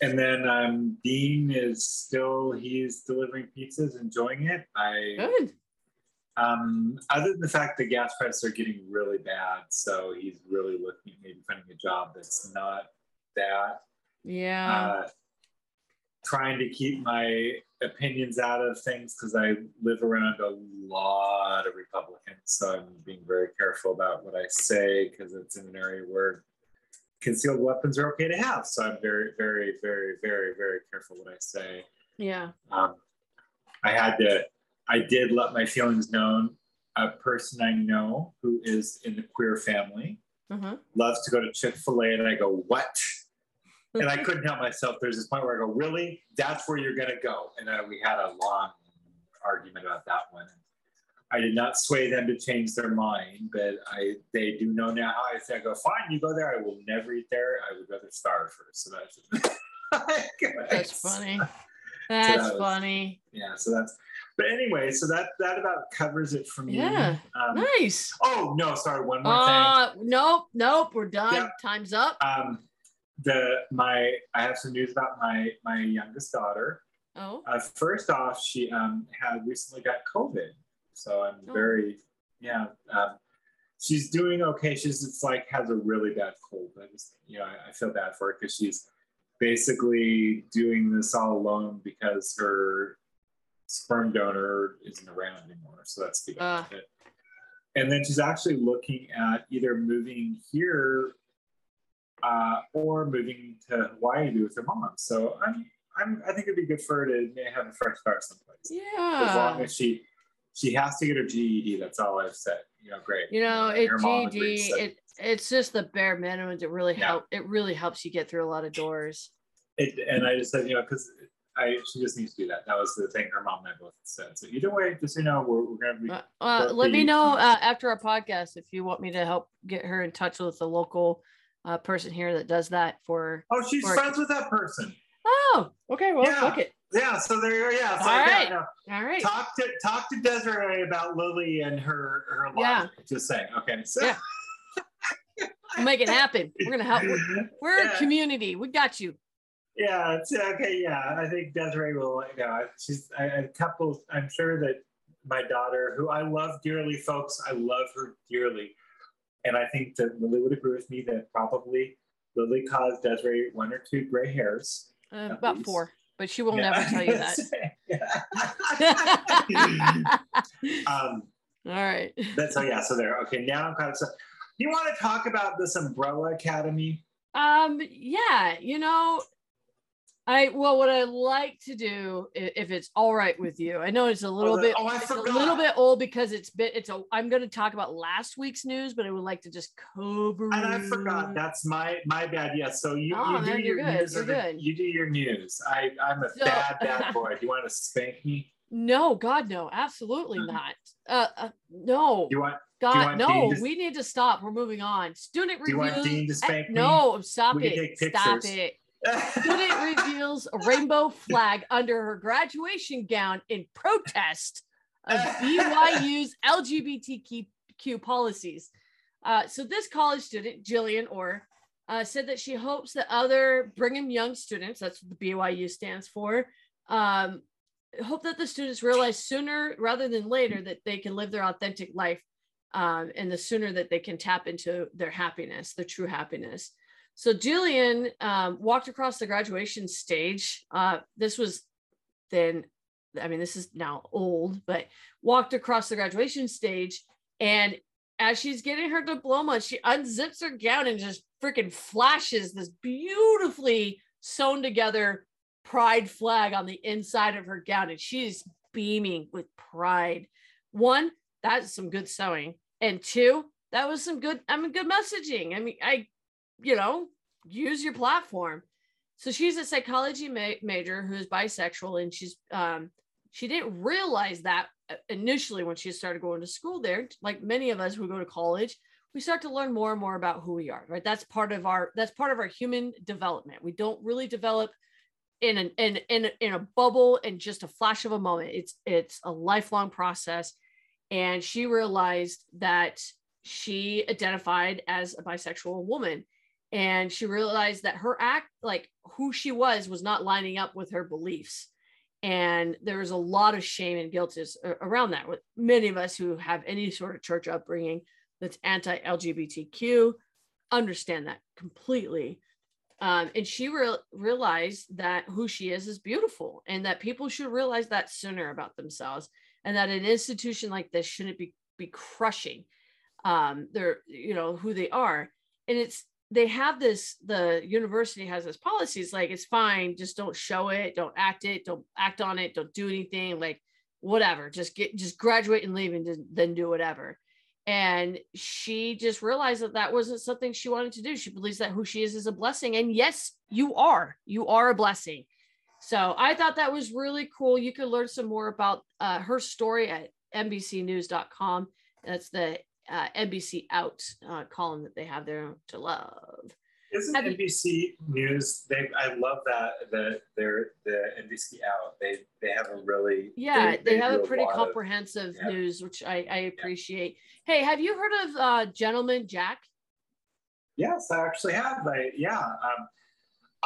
[0.00, 4.66] and then um, Dean is still he's delivering pizzas, enjoying it.
[4.76, 5.52] I Good.
[6.36, 10.72] Um, other than the fact the gas prices are getting really bad, so he's really
[10.72, 12.86] looking at maybe finding a job that's not
[13.36, 13.82] that.
[14.24, 15.02] Yeah.
[15.04, 15.08] Uh,
[16.24, 21.74] trying to keep my opinions out of things because I live around a lot of
[21.76, 22.40] Republicans.
[22.46, 26.42] So I'm being very careful about what I say because it's in an area where
[27.24, 28.66] concealed weapons are okay to have.
[28.66, 31.84] So I'm very, very, very, very, very careful what I say.
[32.18, 32.50] Yeah.
[32.70, 32.94] Um,
[33.82, 34.44] I had to,
[34.88, 36.56] I did let my feelings known.
[36.96, 40.20] A person I know who is in the queer family
[40.52, 40.78] Mhm.
[40.94, 42.94] loves to go to Chick fil A, and I go, What?
[43.94, 44.96] And I couldn't help myself.
[45.00, 46.22] There's this point where I go, Really?
[46.36, 47.52] That's where you're going to go.
[47.58, 48.70] And uh, we had a long
[49.44, 50.46] argument about that one.
[51.34, 55.12] I did not sway them to change their mind, but I they do know now
[55.16, 56.56] how I say, I go, Fine, you go there.
[56.56, 57.56] I will never eat there.
[57.68, 58.84] I would rather starve first.
[58.84, 58.90] So
[59.92, 61.40] that's, That's funny.
[62.08, 63.20] That's that was- funny.
[63.32, 63.96] Yeah, so that's,
[64.36, 66.76] but anyway, so that that about covers it for me.
[66.76, 67.16] Yeah.
[67.34, 68.12] Um, Nice.
[68.22, 69.54] Oh no, sorry, one more thing.
[69.54, 70.90] Uh, nope, nope.
[70.94, 71.34] We're done.
[71.34, 71.48] Yeah.
[71.60, 72.16] Time's up.
[72.24, 72.58] Um,
[73.24, 76.80] the my I have some news about my my youngest daughter.
[77.16, 80.48] Oh, Uh, first off, she um, had recently got COVID,
[80.94, 81.52] so I'm Oh.
[81.52, 81.98] very
[82.40, 82.66] yeah.
[82.92, 83.16] Um,
[83.80, 84.74] she's doing okay.
[84.74, 86.70] She's just like has a really bad cold.
[86.82, 88.86] I just you know I, I feel bad for her because she's
[89.40, 92.96] basically doing this all alone because her
[93.66, 95.80] sperm donor isn't around anymore.
[95.84, 96.56] So that's the Uh.
[96.58, 96.88] end of it.
[97.76, 101.16] And then she's actually looking at either moving here
[102.22, 104.90] uh, or moving to Hawaii to be with her mom.
[104.96, 108.22] So I'm, I'm, I think it'd be good for her to have a fresh start
[108.22, 108.58] someplace.
[108.70, 109.26] Yeah.
[109.28, 110.02] As long as she,
[110.54, 111.78] she has to get her GED.
[111.80, 112.58] That's all I've said.
[112.82, 113.26] You know, great.
[113.30, 114.56] You know, it GED.
[114.58, 117.06] so It it's just the bare minimum to really Yeah.
[117.08, 117.26] help.
[117.30, 119.30] It really helps you get through a lot of doors.
[119.76, 121.10] it, and I just said, you know, because
[121.56, 122.64] I she just needs to do that.
[122.66, 124.36] That was the thing her mom and I both said.
[124.38, 127.02] So either way, just so you know, we're, we're gonna be Uh, uh, let me
[127.04, 130.38] know uh, after our podcast if you want me to help get her in touch
[130.38, 131.22] with the local
[131.64, 133.44] uh, person here that does that for.
[133.52, 134.94] Oh, she's Or- friends with that person.
[135.26, 136.12] Oh, okay.
[136.12, 136.40] Well, Yeah.
[136.40, 136.73] fuck it.
[136.94, 137.72] Yeah, so there.
[137.72, 138.50] Yeah, so All yeah, right.
[138.50, 138.62] no.
[138.94, 139.20] All right.
[139.22, 142.54] talk to talk to Desiree about Lily and her her life.
[142.58, 142.86] Yeah.
[143.08, 143.46] Just saying.
[143.58, 143.82] Okay.
[143.84, 144.16] So, Yeah.
[145.76, 146.52] We'll make it happen.
[146.64, 147.02] We're gonna help.
[147.02, 147.94] We're, we're Yeah.
[147.94, 148.54] a community.
[148.56, 149.14] We got you.
[149.76, 150.80] Yeah, it's okay.
[150.80, 152.22] Yeah, I think Desiree will.
[152.36, 154.02] You know, she's a, a couple.
[154.10, 154.76] I'm sure that
[155.26, 158.70] my daughter, who I love dearly, folks, I love her dearly,
[159.44, 161.98] and I think that Lily would agree with me that probably
[162.36, 164.92] Lily caused Desiree one or two gray hairs.
[165.12, 165.66] Uh, about least.
[165.66, 166.70] four, but she will Yeah.
[166.70, 167.38] never tell you that.
[170.86, 171.22] Um,
[171.66, 172.12] All right.
[172.36, 173.18] but so yeah, so there.
[173.20, 173.96] Okay, now I'm kind of.
[173.96, 174.06] So,
[174.58, 177.02] you want to talk about this Umbrella Academy?
[177.34, 179.22] Um, yeah, you know,
[180.26, 184.06] I well, what I like to do, if it's all right with you, I know
[184.06, 186.88] it's a little the- bit, oh, it's a little bit old because it's bit, it's
[186.88, 187.02] a.
[187.12, 190.46] I'm going to talk about last week's news, but I would like to just cover.
[190.52, 191.34] And I forgot.
[191.34, 192.52] That's my my bad.
[192.56, 192.80] Yes.
[192.80, 194.14] So you, Oh, you do no, your you're good, news.
[194.14, 194.56] you're good.
[194.62, 195.60] You do your news.
[195.68, 197.30] I I'm a So- bad bad boy.
[197.32, 198.50] Do you want to spank me?
[198.70, 200.46] No, God, no, absolutely Mhm.
[200.48, 200.74] not.
[201.06, 203.52] Uh, uh no, Do you want God, no.
[203.52, 204.42] To- we need to stop.
[204.42, 205.14] We're moving on.
[205.14, 206.02] Student Do you want.
[206.02, 206.74] Dean to eh, spank me?
[206.74, 207.98] No, stop We it.
[207.98, 208.74] Stop it.
[209.30, 214.62] Student reveals a rainbow flag under her graduation gown in protest
[215.06, 218.70] of BYU's LGBTQ policies.
[219.24, 221.46] Uh, so, this college student, Jillian Orr,
[221.88, 226.08] uh, said that she hopes that other Brigham Young students, that's what the BYU stands
[226.08, 226.46] for,
[226.88, 227.42] um,
[228.02, 231.90] hope that the students realize sooner rather than later that they can live their authentic
[231.94, 232.20] life
[232.72, 236.72] um, and the sooner that they can tap into their happiness, their true happiness.
[237.14, 240.66] So Jillian um, walked across the graduation stage.
[240.70, 241.62] Uh, this was
[242.30, 242.64] then,
[243.20, 244.86] I mean, this is now old, but
[245.22, 247.02] walked across the graduation stage.
[247.38, 247.76] And
[248.18, 254.00] as she's getting her diploma, she unzips her gown and just freaking flashes this beautifully
[254.20, 255.26] sewn together
[255.64, 257.90] pride flag on the inside of her gown.
[257.90, 260.26] And she's beaming with pride.
[260.72, 261.10] One,
[261.42, 262.54] that's some good sewing.
[262.80, 265.56] And two, that was some good, I mean, good messaging.
[265.56, 266.06] I mean, I
[266.64, 267.06] you know,
[267.44, 268.62] use your platform.
[269.16, 272.90] So she's a psychology ma- major who's bisexual, and she's um,
[273.30, 277.08] she didn't realize that uh, initially when she started going to school there.
[277.22, 278.76] Like many of us who go to college,
[279.14, 280.84] we start to learn more and more about who we are.
[280.88, 283.62] Right, that's part of our that's part of our human development.
[283.62, 284.72] We don't really develop
[285.40, 288.50] in an in in in a bubble in just a flash of a moment.
[288.52, 290.54] It's it's a lifelong process,
[291.10, 293.00] and she realized that
[293.44, 296.24] she identified as a bisexual woman
[296.74, 300.90] and she realized that her act like who she was was not lining up with
[300.90, 301.68] her beliefs.
[302.24, 305.96] And there was a lot of shame and guilt is around that with many of
[305.96, 308.00] us who have any sort of church upbringing
[308.40, 310.12] that's anti-lgbtq
[310.72, 312.40] understand that completely.
[313.00, 317.52] Um, and she re- realized that who she is is beautiful and that people should
[317.52, 319.28] realize that sooner about themselves
[319.64, 322.64] and that an institution like this shouldn't be be crushing
[323.24, 325.30] um their you know who they are.
[325.68, 326.04] And it's
[326.34, 330.96] they have this the university has this policies like it's fine just don't show it
[330.96, 333.60] don't act it don't act on it don't do anything like
[334.00, 337.18] whatever just get just graduate and leave and then- then do whatever.
[337.66, 341.16] And she just realized that that wasn't something she wanted to do.
[341.16, 342.76] She believes that who she is is a blessing.
[342.76, 345.24] And yes you are you are a blessing.
[345.80, 347.58] So i thought that was really cool.
[347.58, 351.68] You can learn some more about uh, her story at nbcnews.com
[352.04, 352.58] that's the
[352.90, 356.50] uh, nbc out uh, column that they have there to love
[356.92, 358.66] Isn't Have you- NBC News?
[358.70, 361.98] They I love that the they're the NBC out.
[362.00, 365.48] They they have a really yeah they, have a pretty of- comprehensive yeah.
[365.48, 367.16] news which i, I appreciate
[367.46, 369.58] hey have you heard of uh, gentleman jack
[370.76, 371.86] yes, I actually have.
[371.86, 372.38] I yeah.
[372.38, 372.80] Um,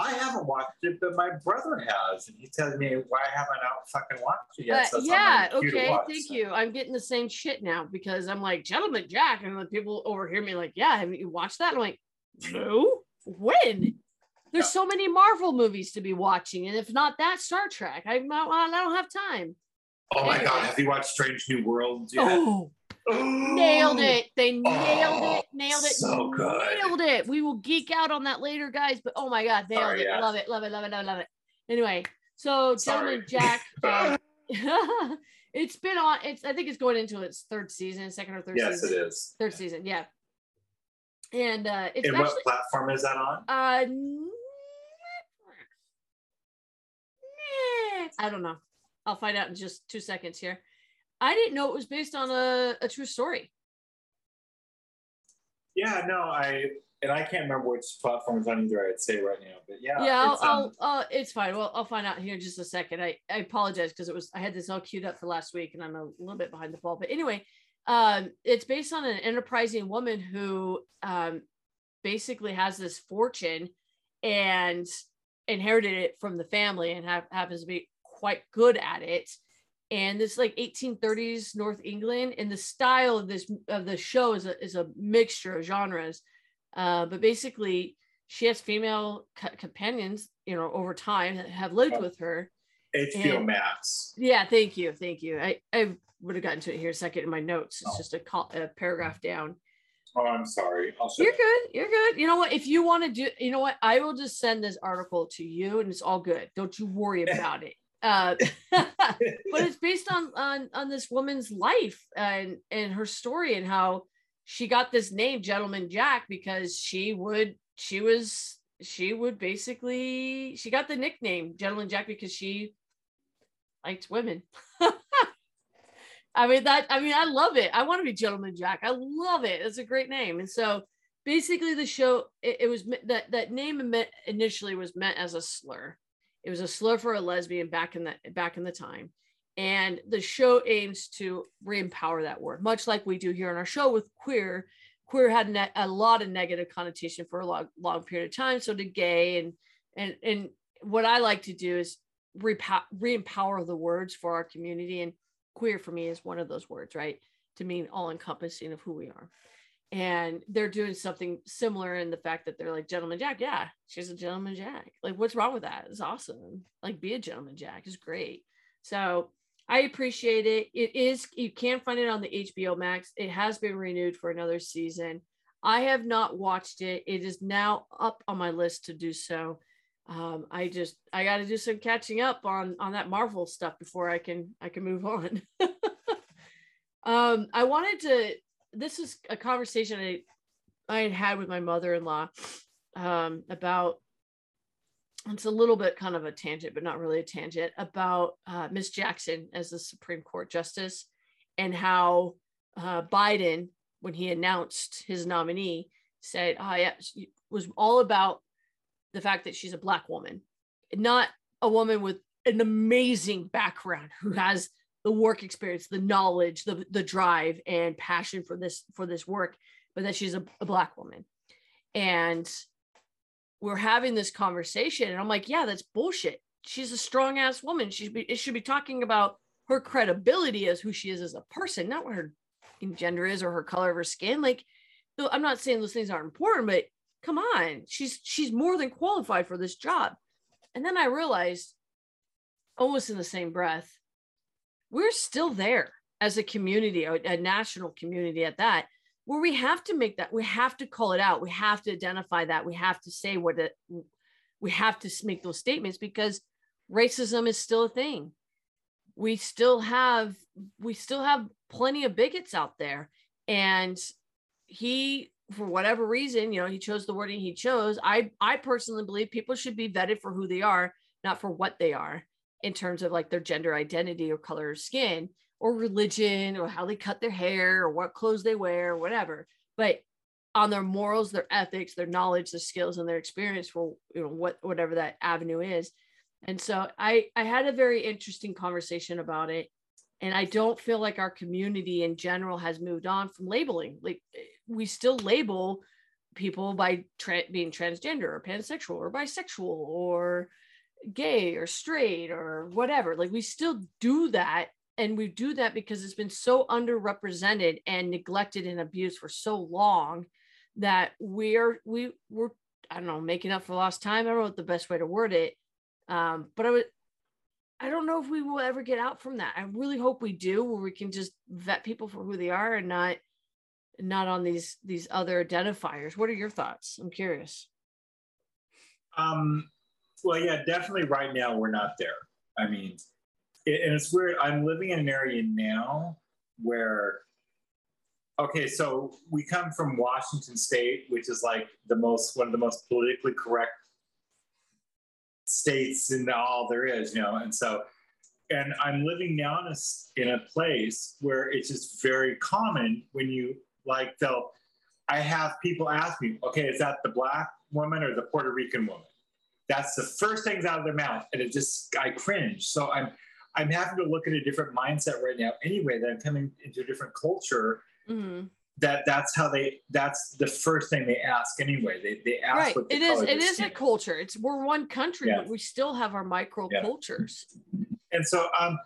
[0.00, 3.68] I haven't watched it, but my brother has, and he tells me why haven't I
[3.92, 4.84] fucking watched it yet.
[4.84, 6.34] Uh, so on yeah, okay, watch, thank so.
[6.34, 6.50] you.
[6.50, 10.42] I'm getting the same shit now because I'm like, Gentleman Jack, and then people overhear
[10.42, 11.74] me like, yeah, haven't you watched that?
[11.74, 12.00] I'm like,
[12.52, 13.94] no, when?
[14.52, 14.70] There's Yeah.
[14.70, 18.04] so many Marvel movies to be watching, and if not that, Star Trek.
[18.06, 18.18] I, I
[18.70, 19.56] don't have time.
[20.14, 22.24] Oh my god, have you watched Strange New Worlds yet?
[22.26, 22.70] Oh,
[23.10, 24.26] nailed it.
[24.36, 25.44] They nailed Oh, it.
[25.52, 25.92] Nailed it.
[25.94, 26.78] so good.
[26.82, 27.26] Nailed it.
[27.26, 29.00] We will geek out on that later, guys.
[29.02, 30.06] But oh my god, nailed Sorry, it.
[30.08, 30.20] yeah.
[30.20, 30.48] Love it.
[30.48, 30.72] Love it.
[30.72, 30.90] Love it.
[30.90, 31.06] Love it.
[31.06, 31.26] Love it.
[31.68, 32.04] Anyway,
[32.36, 33.22] so Sorry.
[33.22, 33.60] Gentleman Jack.
[33.84, 35.18] um,
[35.52, 36.18] it's been on.
[36.24, 36.44] It's.
[36.44, 38.98] I think it's going into its third season, second or third Yes, season.
[38.98, 39.34] it is.
[39.38, 40.04] Third season, yeah.
[41.32, 43.44] And uh it's And actually what platform is that on?
[43.48, 43.84] uh
[48.18, 48.56] I don't know.
[49.04, 50.60] I'll find out in just two seconds here.
[51.20, 53.50] I didn't know it was based on a, a true story.
[55.74, 56.64] Yeah, no, I
[57.02, 58.88] and I can't remember which platform it's on either.
[58.88, 61.56] I'd say right now, but yeah, yeah, I'll, it's, um, I'll, uh, it's fine.
[61.56, 63.02] Well, I'll find out here in just a second.
[63.02, 65.74] I, I apologize because it was I had this all queued up for last week
[65.74, 66.96] and I'm a little bit behind the ball.
[66.96, 67.44] But anyway,
[67.86, 71.42] um, it's based on an enterprising woman who um,
[72.02, 73.68] basically has this fortune
[74.22, 74.86] and
[75.46, 79.30] inherited it from the family and have, happens to be quite good at it.
[79.90, 84.44] And this like 1830s North England, and the style of this of the show is
[84.46, 86.20] a is a mixture of genres.
[86.76, 87.96] Uh, but basically,
[88.26, 92.00] she has female co- companions, you know, over time that have lived Oh.
[92.00, 92.50] with her.
[92.94, 94.12] HBO and- Max.
[94.18, 95.38] Yeah, thank you, thank you.
[95.40, 97.80] I I would have gotten to it here a second in my notes.
[97.80, 97.96] It's Oh.
[97.98, 99.56] just a, call, a paragraph down.
[100.16, 100.92] Oh, I'm sorry.
[101.00, 101.60] I'll You're good.
[101.72, 102.18] You're good.
[102.18, 102.52] You know what?
[102.52, 103.76] If you want to do, you know what?
[103.82, 106.50] I will just send this article to you, and it's all good.
[106.56, 107.74] Don't you worry about it.
[108.02, 108.36] Uh,
[108.70, 114.04] but it's based on on on this woman's life and and her story and how
[114.44, 120.70] she got this name, Gentleman Jack, because she would she was she would basically she
[120.70, 122.74] got the nickname Gentleman Jack because she
[123.84, 124.42] liked women.
[126.34, 127.70] I mean that I mean I love it.
[127.74, 128.80] I want to be Gentleman Jack.
[128.82, 129.60] I love it.
[129.60, 130.38] It's a great name.
[130.38, 130.82] And so
[131.24, 133.94] basically the show it, it was that that name
[134.26, 135.96] initially was meant as a slur.
[136.44, 139.10] It was a slur for a lesbian back in the back in the time.
[139.56, 143.66] And the show aims to re-empower that word, much like we do here on our
[143.66, 144.68] show with queer.
[145.08, 148.60] Queer had ne- a lot of negative connotation for a long, long period of time.
[148.60, 149.52] So did gay, and
[149.96, 150.48] and and
[150.82, 151.96] what I like to do is
[152.36, 155.00] re-empower the words for our community.
[155.02, 155.12] And
[155.54, 157.18] queer for me is one of those words, right?
[157.56, 159.28] To mean all encompassing of who we are.
[159.90, 163.40] And they're doing something similar in the fact that they're like, gentleman Jack.
[163.40, 164.92] Yeah, she's a gentleman Jack.
[165.02, 165.86] Like, what's wrong with that?
[165.90, 166.62] It's awesome.
[166.82, 168.44] Like, be a gentleman Jack is great.
[168.82, 169.30] So
[169.68, 170.68] I appreciate it.
[170.74, 173.12] It is, you can find it on the HBO Max.
[173.16, 175.22] It has been renewed for another season.
[175.62, 177.04] I have not watched it.
[177.06, 179.58] It is now up on my list to do so.
[180.08, 183.78] Um, I just I got to do some catching up on on that Marvel stuff
[183.78, 185.42] before I can I can move on.
[187.04, 188.34] um, I wanted to.
[188.72, 190.20] This is a conversation I
[190.88, 192.28] I had had with my mother-in-law
[192.96, 193.96] um, about.
[195.30, 198.68] It's a little bit kind of a tangent, but not really a tangent about uh,
[198.70, 201.04] Miss Jackson as the Supreme Court justice
[201.58, 202.36] and how
[202.78, 203.68] uh, Biden,
[204.00, 205.90] when he announced his nominee,
[206.20, 206.92] said, "Oh yeah,"
[207.50, 208.40] was all about
[209.12, 210.40] the fact that she's a black woman,
[210.94, 211.28] not
[211.60, 214.70] a woman with an amazing background who has
[215.08, 219.56] the work experience, the knowledge, the the drive and passion for this for this work,
[219.94, 221.24] but that she's a, a black woman.
[221.94, 222.46] And
[223.62, 226.42] we're having this conversation, and I'm like, yeah, that's bullshit.
[226.66, 227.88] She's a strong ass woman.
[227.88, 229.36] She should be it should be talking about
[229.68, 232.32] her credibility as who she is as a person, not what her
[232.94, 234.42] gender is or her color of her skin.
[234.42, 234.62] Like,
[235.18, 236.84] I'm not saying those things aren't important, but
[237.22, 240.12] come on, she's she's more than qualified for this job.
[240.74, 241.72] And then I realized,
[242.76, 243.90] almost in the same breath,
[244.90, 248.86] we're still there as a community, a, a national community at that,
[249.24, 251.92] where we have to make that, we have to call it out, we have to
[251.92, 253.76] identify that, we have to say what it,
[254.60, 256.40] we have to make those statements because
[256.90, 258.32] racism is still a thing.
[259.14, 260.34] We still have,
[260.80, 263.10] we still have plenty of bigots out there,
[263.46, 263.98] and
[264.66, 267.98] he for whatever reason, you know, he chose the wording he chose.
[268.02, 271.78] I I personally believe people should be vetted for who they are, not for what
[271.78, 272.22] they are
[272.62, 275.28] in terms of like their gender identity or color of skin
[275.60, 279.46] or religion or how they cut their hair or what clothes they wear or whatever.
[279.76, 280.00] But
[280.54, 284.28] on their morals, their ethics, their knowledge, their skills, and their experience for you know
[284.28, 285.92] what whatever that avenue is.
[286.44, 289.68] And so I I had a very interesting conversation about it.
[290.20, 293.98] And I don't feel like our community in general has moved on from labeling.
[294.02, 294.20] Like
[294.66, 295.80] we still label
[296.34, 300.48] people by tra- being transgender or pansexual or bisexual or
[301.12, 303.16] gay or straight or whatever.
[303.16, 304.68] Like we still do that.
[304.96, 309.60] And we do that because it's been so underrepresented and neglected and abused for so
[309.60, 310.26] long
[310.76, 312.50] that we're we we're
[312.90, 314.26] I don't know making up for lost time.
[314.26, 315.54] I don't know what the best way to word it.
[316.08, 316.84] Um, but I would
[317.80, 319.54] I don't know if we will ever get out from that.
[319.56, 322.74] I really hope we do, where we can just vet people for who they are
[322.74, 323.18] and not
[324.00, 326.16] not on these these other identifiers.
[326.16, 326.98] What are your thoughts?
[327.00, 327.68] I'm curious.
[329.16, 329.70] Um,
[330.24, 331.04] well, yeah, definitely.
[331.04, 332.08] Right now, we're not there.
[332.58, 332.96] I mean,
[333.66, 334.36] it, and it's weird.
[334.42, 336.16] I'm living in an area now
[336.62, 337.20] where,
[338.38, 342.58] okay, so we come from Washington State, which is like the most one of the
[342.58, 343.72] most politically correct
[345.44, 347.82] states in all there is, you know, and so.
[348.50, 349.76] And I'm living now in a,
[350.16, 353.54] in a place where it's just very common when you
[353.84, 354.52] like they'll,
[355.08, 358.86] I have people ask me, okay, is that the black woman or the Puerto Rican
[358.86, 359.04] woman?
[359.68, 362.66] That's the first things out of their mouth, and it just I cringe.
[362.66, 363.10] So I'm
[363.54, 365.52] I'm having to look at a different mindset right now.
[365.64, 367.82] Anyway, that I'm coming into a different culture.
[368.08, 368.46] Mm-hmm.
[368.78, 369.80] That that's how they.
[369.90, 372.00] That's the first thing they ask anyway.
[372.00, 372.76] They they ask.
[372.76, 372.86] Right.
[372.88, 373.22] It is.
[373.22, 374.16] It is a culture.
[374.18, 375.38] It's we're one country, yeah.
[375.38, 376.82] but we still have our micro yeah.
[376.82, 377.46] cultures.
[378.12, 378.78] And so, um,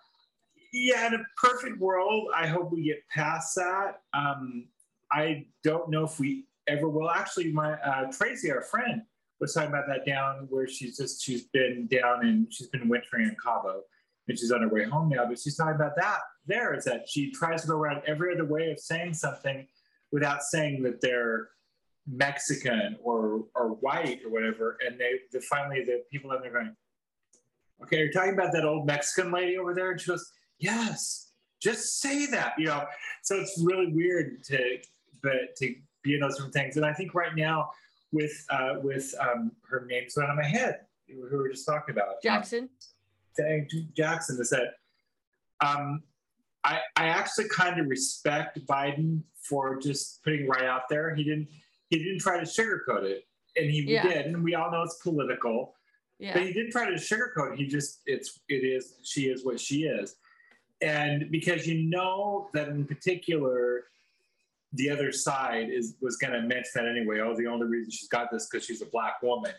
[0.72, 4.00] yeah, in a perfect world, I hope we get past that.
[4.14, 4.66] Um,
[5.12, 7.10] I don't know if we ever will.
[7.10, 9.02] Actually, my uh, Tracy, our friend,
[9.42, 13.24] was talking about that down where she's just she's been down and she's been wintering
[13.24, 13.82] in Cabo,
[14.28, 15.26] and she's on her way home now.
[15.26, 16.20] But she's talking about that.
[16.46, 19.66] There is that she tries to go around every other way of saying something
[20.12, 21.48] without saying that they're
[22.06, 24.78] Mexican or or white or whatever.
[24.86, 26.76] And they, they finally the people in there going,
[27.82, 32.00] okay, you're talking about that old Mexican lady over there, and she goes, yes, just
[32.00, 32.84] say that, you know.
[33.22, 34.78] So it's really weird to
[35.20, 35.74] but to
[36.04, 36.76] be in those different things.
[36.76, 37.70] And I think right now
[38.12, 41.94] with uh, with um, her name's went on my head, who we were just talking
[41.94, 42.22] about.
[42.22, 42.68] Jackson.
[43.38, 44.74] Um, Jackson is that
[45.64, 46.02] um,
[46.64, 51.14] I, I actually kind of respect Biden for just putting right out there.
[51.14, 51.48] He didn't
[51.88, 53.26] he didn't try to sugarcoat it.
[53.56, 54.02] And he yeah.
[54.02, 55.74] did, and we all know it's political.
[56.18, 56.34] Yeah.
[56.34, 57.58] But he didn't try to sugarcoat it.
[57.58, 60.16] He just it's it is she is what she is.
[60.80, 63.84] And because you know that in particular
[64.74, 67.20] the other side is was going to mention that anyway.
[67.20, 69.52] Oh, the only reason she's got this because she's a black woman.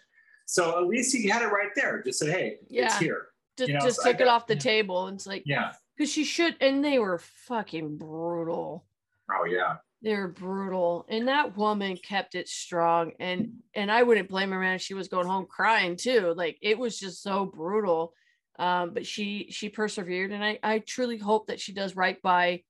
[0.46, 2.02] So at least he had it right there.
[2.04, 2.86] Just said, "Hey, yeah.
[2.86, 4.60] it's here." Just, you know, just so took got, it off the yeah.
[4.60, 5.08] table.
[5.08, 6.56] And it's like, yeah, because she should.
[6.60, 8.86] And they were fucking brutal.
[9.32, 11.06] Oh yeah, they were brutal.
[11.08, 13.12] And that woman kept it strong.
[13.20, 14.80] And and I wouldn't blame her, man.
[14.80, 16.34] She was going home crying too.
[16.36, 18.14] Like it was just so brutal.
[18.60, 22.64] Um, but she she persevered, and I I truly hope that she does right by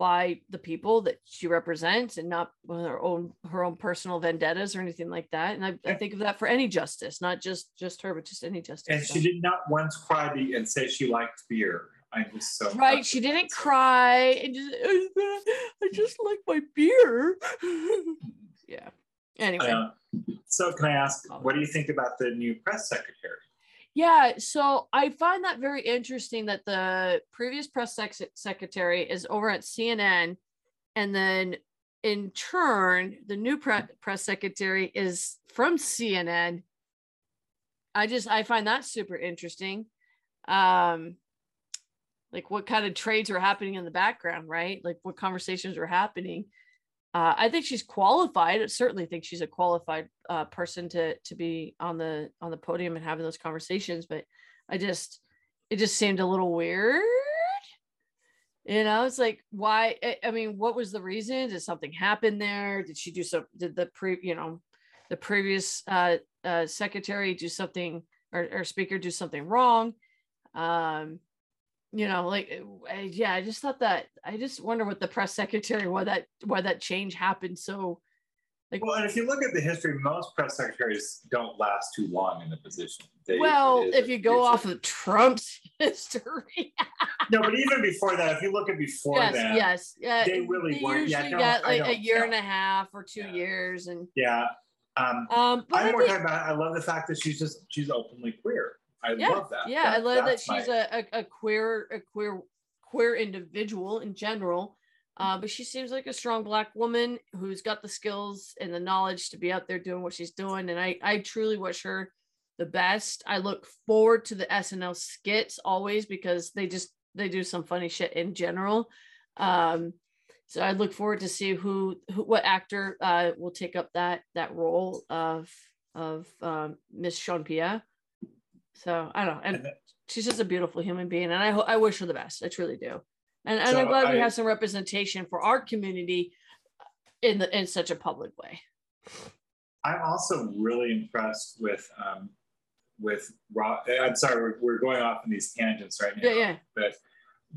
[0.00, 4.80] by the people that she represents and not her own her own personal vendettas or
[4.80, 5.54] anything like that.
[5.54, 8.42] And I, I, think of that for any justice not just just her but just
[8.42, 11.88] any justice and she did not once cry and say she liked beer.
[12.14, 14.74] I was so right she didn't cry and just
[15.82, 17.36] i just like my beer.
[18.66, 18.90] Yeah.
[19.40, 19.68] Anyway.
[19.68, 19.88] Uh,
[20.46, 23.42] so can i ask what do you think about the new press secretary
[23.94, 29.50] yeah, so I find that very interesting that the previous press sec- secretary is over
[29.50, 30.36] at CNN,
[30.94, 31.56] and then
[32.02, 36.62] in turn, the new pre- press secretary is from CNN.
[37.94, 39.86] I just I find that super interesting.
[40.46, 41.16] Um,
[42.32, 44.80] like what kind of trades are happening in the background, right?
[44.84, 46.44] Like what conversations are happening
[47.12, 48.62] uh, I think she's qualified.
[48.62, 52.56] I certainly think she's a qualified uh, person to to be on the on the
[52.56, 54.06] podium and having those conversations.
[54.06, 54.24] But
[54.68, 55.20] I just
[55.70, 57.02] it just seemed a little weird.
[58.64, 59.96] You know, it's like why?
[60.22, 61.48] I mean, what was the reason?
[61.48, 62.84] Did something happen there?
[62.84, 63.46] Did she do some?
[63.56, 64.18] Did the pre?
[64.22, 64.60] You know,
[65.08, 68.02] the previous uh, uh, secretary do something
[68.32, 69.94] or, or speaker do something wrong.
[70.54, 71.18] Um,
[71.92, 75.34] you know, like I, yeah, I just thought that I just wonder what the press
[75.34, 78.00] secretary why that why that change happened so
[78.70, 82.06] like Well, and if you look at the history, most press secretaries don't last too
[82.06, 83.04] long in the position.
[83.26, 86.72] They- well, if you go off of Trump's history,
[87.32, 90.42] no, but even before that, if you look at before yes, that, yes, yeah, they
[90.42, 92.24] really they weren't- yeah, usually got like a year yeah.
[92.24, 93.32] and a half or two Yeah.
[93.32, 94.44] years, and yeah.
[94.96, 96.48] Um, um, but I I'm more talking about.
[96.48, 98.74] I love the fact that she's just she's openly queer.
[99.02, 99.68] I yeah, love that.
[99.68, 102.40] yeah, I love that she's my- a, a, a queer, a queer,
[102.82, 104.76] queer individual in general.
[105.16, 108.80] Uh, but she seems like a strong black woman who's got the skills and the
[108.80, 110.70] knowledge to be out there doing what she's doing.
[110.70, 112.10] And I, I truly wish her
[112.58, 113.22] the best.
[113.26, 117.88] I look forward to the SNL skits always because they just they do some funny
[117.88, 118.88] shit in general.
[119.36, 119.92] Um,
[120.46, 124.22] so I look forward to see who, who what actor uh, will take up that
[124.34, 125.50] that role of
[125.94, 127.82] of um, Miss Jean-Pierre.
[128.84, 131.50] So I don't know, and And that- she's just a beautiful human being, and I
[131.50, 132.42] ho- I wish her the best.
[132.42, 133.00] I truly do,
[133.44, 136.32] and, and I'm So glad we have some representation for our community
[137.22, 138.60] in the in such a public way.
[139.84, 142.30] I'm also really impressed with um,
[142.98, 143.80] with Rob.
[144.00, 146.22] I'm sorry, we're, we're going off in these tangents right now.
[146.28, 146.94] Yeah, yeah, But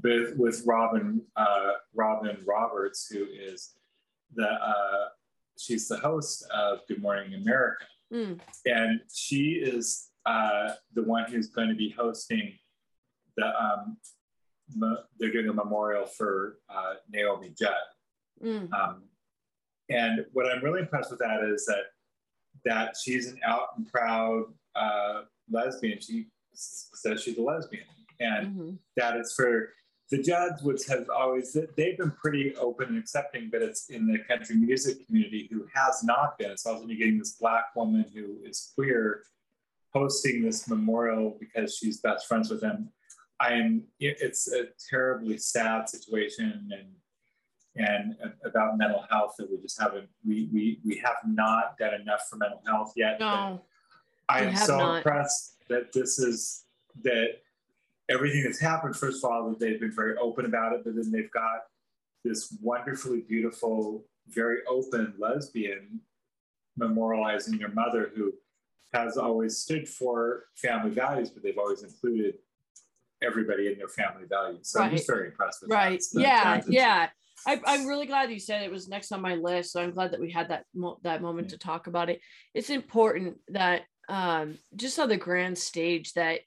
[0.04, 3.76] with with Robin uh, Robin Roberts, who is
[4.36, 5.06] the uh,
[5.58, 11.48] she's the host of Good Morning America, Mm, and she is uh, the one who's
[11.48, 12.54] going to be hosting
[13.38, 13.98] the um,
[14.76, 17.74] me- they're doing a memorial for uh, Naomi Judd.
[18.44, 19.04] mm, Um,
[19.90, 21.84] and what I'm really impressed with that is that
[22.66, 24.46] that she's an out and proud
[24.76, 25.22] uh,
[25.52, 26.00] lesbian.
[26.00, 27.84] She says she's a lesbian,
[28.20, 28.78] and mhm.
[28.96, 29.70] that it's for
[30.12, 34.20] the Judds, which have always they've been pretty open and accepting, but it's in the
[34.20, 36.52] country music community who has not been.
[36.52, 39.24] It's also getting this black woman who is queer
[39.94, 42.90] hosting this memorial because she's best friends with him.
[43.40, 43.84] I'm.
[44.00, 46.88] It's a terribly sad situation, and
[47.76, 48.16] and
[48.46, 50.08] about mental health that we just haven't.
[50.26, 53.20] We we we have not done enough for mental health yet.
[53.20, 53.62] No,
[54.30, 54.98] I'm so not.
[54.98, 56.66] impressed that this is
[57.04, 57.40] that
[58.10, 58.96] everything that's happened.
[58.96, 61.64] First of all, that they've been very open about it, but then they've got
[62.24, 66.00] this wonderfully beautiful, very open lesbian
[66.80, 68.34] memorializing their mother, who
[68.94, 72.36] has always stood for family values, but they've always included
[73.22, 74.70] everybody in their family values.
[74.70, 75.76] So I'm just very impressed with that.
[75.76, 77.08] right, yeah, yeah.
[77.46, 79.74] I, I'm really glad you said it was next on my list.
[79.74, 82.22] So I'm glad that we had that mo- that moment to talk about it.
[82.54, 86.42] It's important that um, just on the grand stage that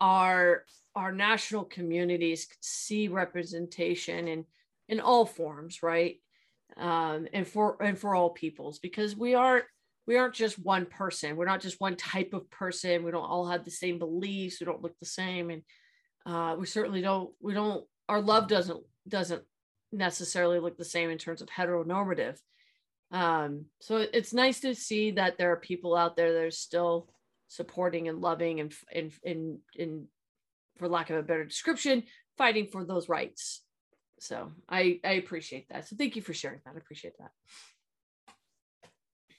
[0.00, 0.64] our
[0.94, 4.44] our national communities see representation in
[4.88, 6.16] in all forms, right?
[6.76, 9.64] Um, and for and for all peoples, because we aren't
[10.06, 11.36] we aren't just one person.
[11.36, 13.04] We're not just one type of person.
[13.04, 14.60] We don't all have the same beliefs.
[14.60, 15.62] We don't look the same, and
[16.26, 17.30] uh, we certainly don't.
[17.40, 17.84] We don't.
[18.08, 19.42] Our love doesn't doesn't
[19.92, 22.38] necessarily look the same in terms of heteronormative.
[23.12, 27.08] Um, so it's nice to see that there are people out there that are still
[27.48, 30.06] supporting and loving and and and, and
[30.78, 32.04] for lack of a better description,
[32.38, 33.62] fighting for those rights.
[34.18, 35.86] So I I appreciate that.
[35.86, 36.74] So thank you for sharing that.
[36.74, 37.30] I appreciate that.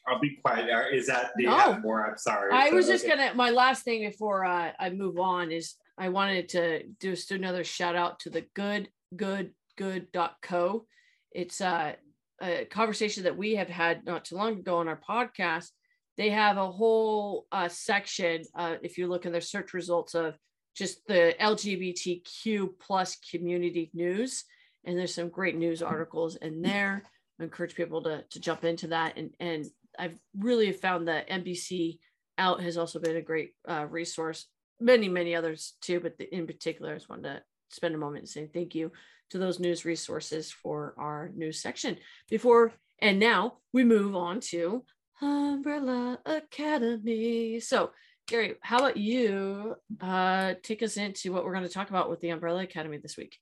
[0.07, 0.69] I'll be quiet.
[0.69, 1.79] Uh, Is that the No.
[1.79, 2.05] more?
[2.09, 2.51] I'm sorry.
[2.51, 3.15] I So, was just okay.
[3.15, 7.63] gonna my last thing before uh, I move on is I wanted to do another
[7.63, 10.85] shout out to the good good good.co.
[11.31, 11.93] It's uh,
[12.41, 15.69] a conversation that we have had not too long ago on our podcast.
[16.17, 20.37] They have a whole uh, section uh, if you look in their search results of
[20.75, 24.43] just the LGBTQ plus community news,
[24.85, 27.03] and there's some great news articles in there.
[27.39, 29.65] I encourage people to to jump into that and and
[29.97, 31.99] I've really found that NBC
[32.37, 34.47] out has also been a great uh, resource.
[34.79, 38.23] Many, many others too, but the, in particular, I just wanted to spend a moment
[38.23, 38.91] and say thank you
[39.29, 41.97] to those news resources for our news section.
[42.29, 44.83] Before and now we move on to
[45.21, 47.59] Umbrella Academy.
[47.59, 47.91] So,
[48.27, 52.21] Gary, how about you uh, take us into what we're going to talk about with
[52.21, 53.37] the Umbrella Academy this week?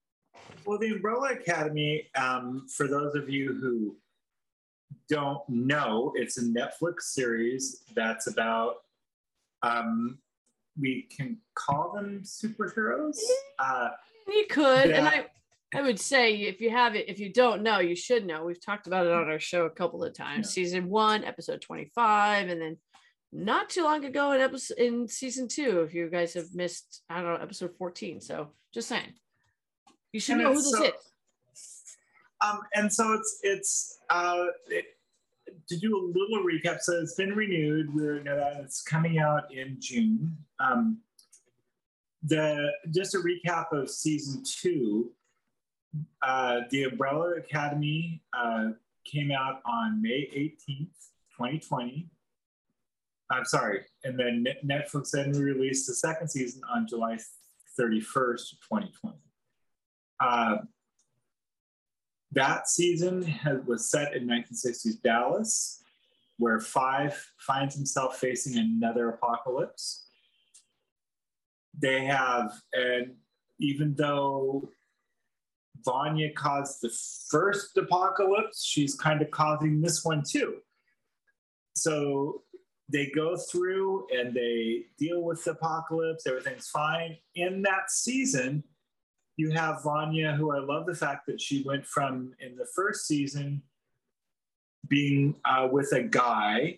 [0.66, 3.96] Well, the Umbrella Academy, um, for those of you who
[5.10, 8.76] don't know, it's a Netflix series that's about,
[9.64, 10.20] um,
[10.80, 13.18] we can call them superheroes.
[13.60, 13.90] Uh,
[14.28, 15.26] You could, and I,
[15.74, 18.44] I would say if you have it, if you don't know, you should know.
[18.44, 20.48] We've talked about it on our show a couple of times.
[20.48, 20.64] Yeah.
[20.64, 22.78] Season one, episode twenty-five, and then
[23.34, 25.82] not too long ago in episode in season two.
[25.82, 28.20] If you guys have missed, I don't know, episode fourteen.
[28.22, 29.14] So just saying,
[30.14, 31.11] you should And know who this so- is.
[32.42, 34.86] Um, and so it's it's uh, it,
[35.68, 37.94] to do a little recap, so it's been renewed.
[37.94, 40.38] We're that it's coming out in June.
[40.60, 41.00] Um,
[42.24, 45.12] the just a recap of season two.
[46.22, 48.70] Uh, the Umbrella Academy uh,
[49.04, 50.88] came out on May 18th,
[51.38, 52.08] 2020.
[53.30, 57.18] I'm sorry, and then Net- Netflix then released the second season on July
[57.80, 59.18] 31st, 2020.
[60.20, 60.58] Uh,
[62.34, 65.84] that season has, was set in 1960s Dallas,
[66.38, 70.08] where Five finds himself facing another apocalypse.
[71.80, 73.16] They have, and
[73.60, 74.70] even though
[75.86, 76.92] Vanya caused the
[77.30, 80.58] first apocalypse, she's kind of causing this one too.
[81.76, 82.44] So
[82.90, 87.18] they go through and they deal with the apocalypse, everything's fine.
[87.36, 88.64] In that season,
[89.42, 93.08] you have Vanya, who I love the fact that she went from in the first
[93.08, 93.64] season
[94.88, 96.78] being uh, with a guy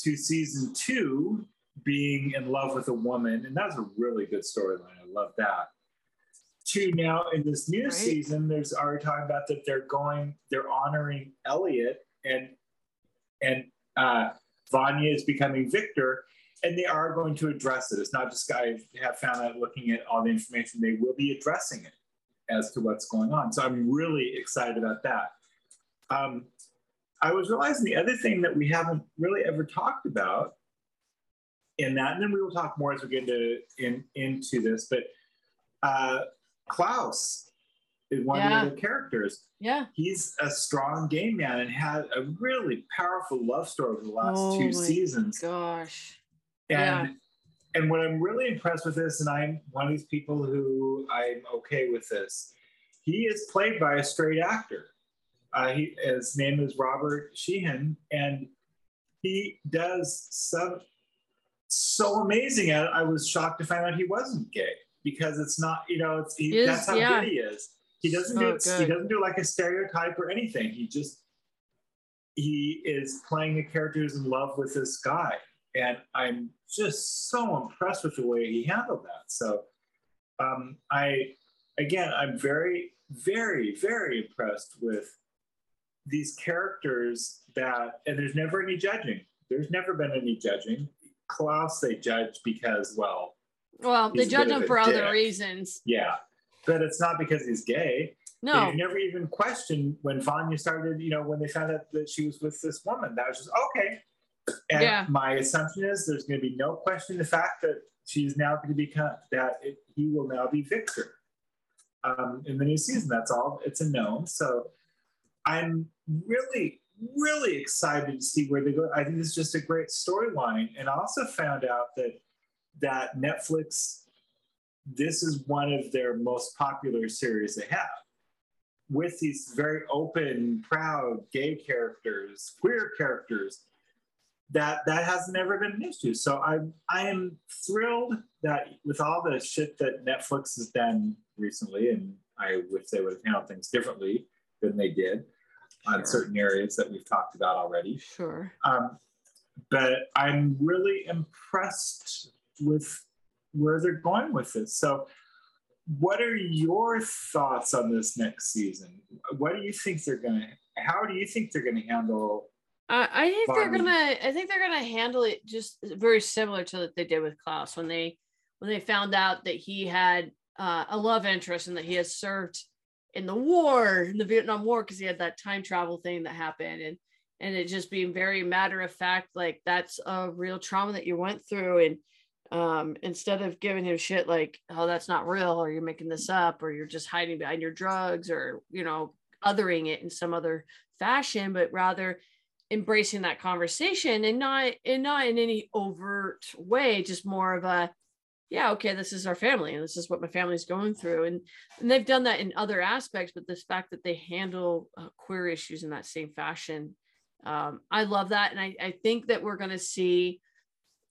[0.00, 1.46] to season two
[1.84, 3.46] being in love with a woman.
[3.46, 4.98] And that's a really good storyline.
[5.00, 5.68] I love that.
[6.72, 7.92] To now in this new Right.
[7.92, 12.50] season, there's already talking about that they're going, they're honoring Elliot and
[13.42, 13.64] and
[13.96, 14.30] uh,
[14.70, 16.24] Vanya is becoming Victor,
[16.62, 17.98] and they are going to address it.
[17.98, 21.32] It's not just I have found out looking at all the information, they will be
[21.32, 21.92] addressing it
[22.50, 23.52] as to what's going on.
[23.52, 25.32] So I'm really excited about that.
[26.10, 26.46] Um,
[27.20, 30.54] I was realizing the other thing that we haven't really ever talked about
[31.78, 34.88] in that, and then we will talk more as we get into in, into this,
[34.90, 35.04] but
[35.82, 36.20] uh,
[36.68, 37.50] Klaus
[38.10, 38.64] is one Yeah.
[38.64, 39.86] of the characters Yeah.
[39.94, 44.36] he's a strong game man and had a really powerful love story over the last
[44.38, 45.38] Oh two my seasons.
[45.38, 46.20] Gosh.
[46.72, 47.80] And yeah.
[47.80, 51.42] and what I'm really impressed with this, and I'm one of these people who I'm
[51.56, 52.52] okay with this.
[53.02, 54.86] He is played by a straight actor.
[55.52, 58.46] Uh, he, his name is Robert Sheehan, and
[59.20, 60.80] he does some
[61.68, 62.90] so amazing at it.
[62.92, 66.36] I was shocked to find out he wasn't gay because it's not, you know, it's
[66.36, 67.20] he, He is, that's how yeah.
[67.20, 67.70] good he is.
[68.00, 70.70] He doesn't So do he doesn't do like a stereotype or anything.
[70.70, 71.22] He just
[72.34, 75.34] he is playing a character who's in love with this guy,
[75.74, 79.24] and I'm just so impressed with the way he handled that.
[79.28, 79.62] So,
[80.38, 81.34] um, I
[81.78, 85.18] again, I'm very, very, very impressed with
[86.06, 89.20] these characters that, and there's never any judging.
[89.48, 90.88] There's never been any judging.
[91.28, 93.36] Klaus, they judge because, well,
[93.80, 95.12] Well, they judge him for other dick.
[95.12, 95.80] reasons.
[95.86, 96.16] yeah,
[96.66, 98.16] but it's not because he's gay.
[98.42, 98.70] No.
[98.70, 102.26] They never even questioned when Vanya started, you know, when they found out that she
[102.26, 103.14] was with this woman.
[103.14, 104.00] That was just okay.
[104.72, 105.06] And Yeah.
[105.08, 108.68] my assumption is there's going to be no question the fact that she's now going
[108.68, 111.14] to become that it, he will now be Victor
[112.04, 113.08] um, in the new season.
[113.08, 113.60] That's all.
[113.64, 114.26] It's a known.
[114.26, 114.68] So
[115.44, 115.88] I'm
[116.26, 116.80] really,
[117.16, 118.90] really excited to see where they go.
[118.94, 120.70] I think it's just a great storyline.
[120.78, 122.20] And I also found out that
[122.80, 124.04] that Netflix,
[124.86, 127.88] this is one of their most popular series they have
[128.90, 133.60] with these very open, proud gay characters, queer characters,
[134.52, 136.14] that that has never been an issue.
[136.14, 141.90] So I I am thrilled that with all the shit that Netflix has done recently,
[141.90, 144.26] and I wish they would have handled things differently
[144.60, 145.24] than they did
[145.86, 147.98] on certain areas that we've talked about already.
[147.98, 148.52] Sure.
[148.64, 148.98] Um,
[149.70, 153.04] but I'm really impressed with
[153.52, 154.76] where they're going with this.
[154.76, 155.08] So,
[155.98, 159.00] what are your thoughts on this next season?
[159.36, 160.82] What do you think they're going to?
[160.82, 162.48] How do you think they're going to handle?
[162.88, 164.16] I, I think they're gonna.
[164.22, 167.76] I think they're gonna handle it just very similar to what they did with Klaus
[167.76, 168.18] when they
[168.58, 172.06] when they found out that he had uh, a love interest and that he had
[172.06, 172.62] served
[173.14, 176.34] in the war, in the Vietnam War, because he had that time travel thing that
[176.34, 176.96] happened, and
[177.40, 181.16] and it just being very matter of fact, like that's a real trauma that you
[181.16, 181.96] went through, and
[182.52, 186.28] um, instead of giving him shit like, oh, that's not real, or you're making this
[186.28, 189.14] up, or you're just hiding behind your drugs, or you know,
[189.44, 190.64] othering it in some other
[190.98, 192.20] fashion, but rather
[192.72, 197.90] embracing that conversation and not and not in any overt way just more of a
[198.48, 201.24] yeah okay this is our family and this is what my family's going through.
[201.24, 201.42] And
[201.80, 205.48] and they've done that in other aspects but this fact that they handle uh, queer
[205.48, 206.96] issues in that same fashion
[207.44, 208.52] um, i love that.
[208.52, 210.40] And i, I think that we're going to see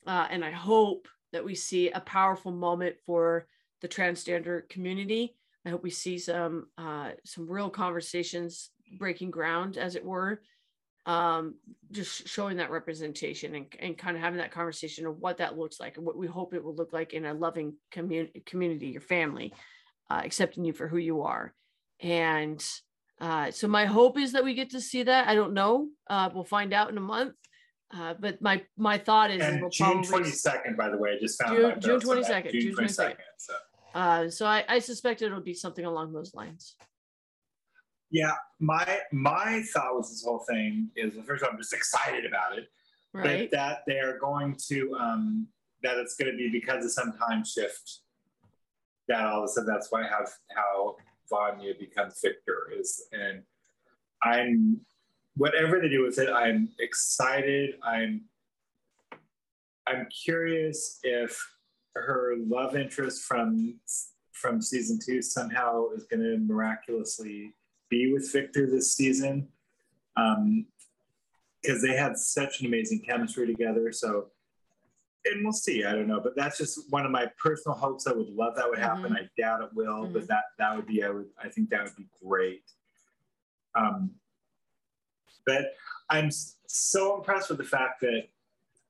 [0.07, 3.45] uh, and i hope that we see a powerful moment for
[3.81, 5.35] the transgender community.
[5.65, 10.41] I hope we see some uh, some real conversations breaking ground as it were
[11.07, 11.55] um
[11.91, 15.79] just showing that representation and, and kind of having that conversation of what that looks
[15.79, 19.01] like and what we hope it will look like in a loving community community your
[19.01, 19.51] family
[20.11, 21.53] uh, accepting you for who you are
[22.01, 22.63] and
[23.21, 25.27] Uh, so my hope is that we get to see that.
[25.27, 25.73] I don't know.
[26.09, 27.35] Uh, we'll find out in a month.
[27.95, 31.35] Uh, but my my thought is we'll June twenty second, by the way, I just
[31.39, 32.45] found June- June notes on that.
[32.45, 33.25] 22nd, June June twenty second.
[33.37, 33.53] So
[33.93, 36.63] uh, so I, I suspect it'll be something along those lines.
[38.11, 42.57] Yeah, my my thought was this whole thing is the first I'm just excited about
[42.57, 42.67] it.
[43.13, 43.51] Right.
[43.51, 45.47] but that they're going to um
[45.83, 47.99] that it's going to be because of some time shift
[49.09, 50.23] that all of a sudden that's why how
[50.55, 50.95] how
[51.29, 53.43] Vanya becomes Victor is and
[54.23, 54.79] I'm
[55.35, 58.25] whatever they do with it I'm excited I'm
[59.87, 61.37] I'm curious if
[61.95, 63.79] her love interest from
[64.31, 67.53] from season two somehow is going to miraculously
[67.91, 69.47] be with Victor this season
[70.17, 70.65] um
[71.61, 73.91] because they had such an amazing chemistry together.
[73.91, 74.31] So,
[75.25, 75.83] and we'll see.
[75.85, 78.07] I don't know, but that's just one of my personal hopes.
[78.07, 79.15] I would love that would happen.
[79.15, 81.03] I doubt it will, but that that would be.
[81.03, 81.27] I would.
[81.39, 82.63] I think that would be great.
[83.75, 84.09] Um,
[85.45, 85.75] but
[86.09, 86.29] I'm
[86.65, 88.23] so impressed with the fact that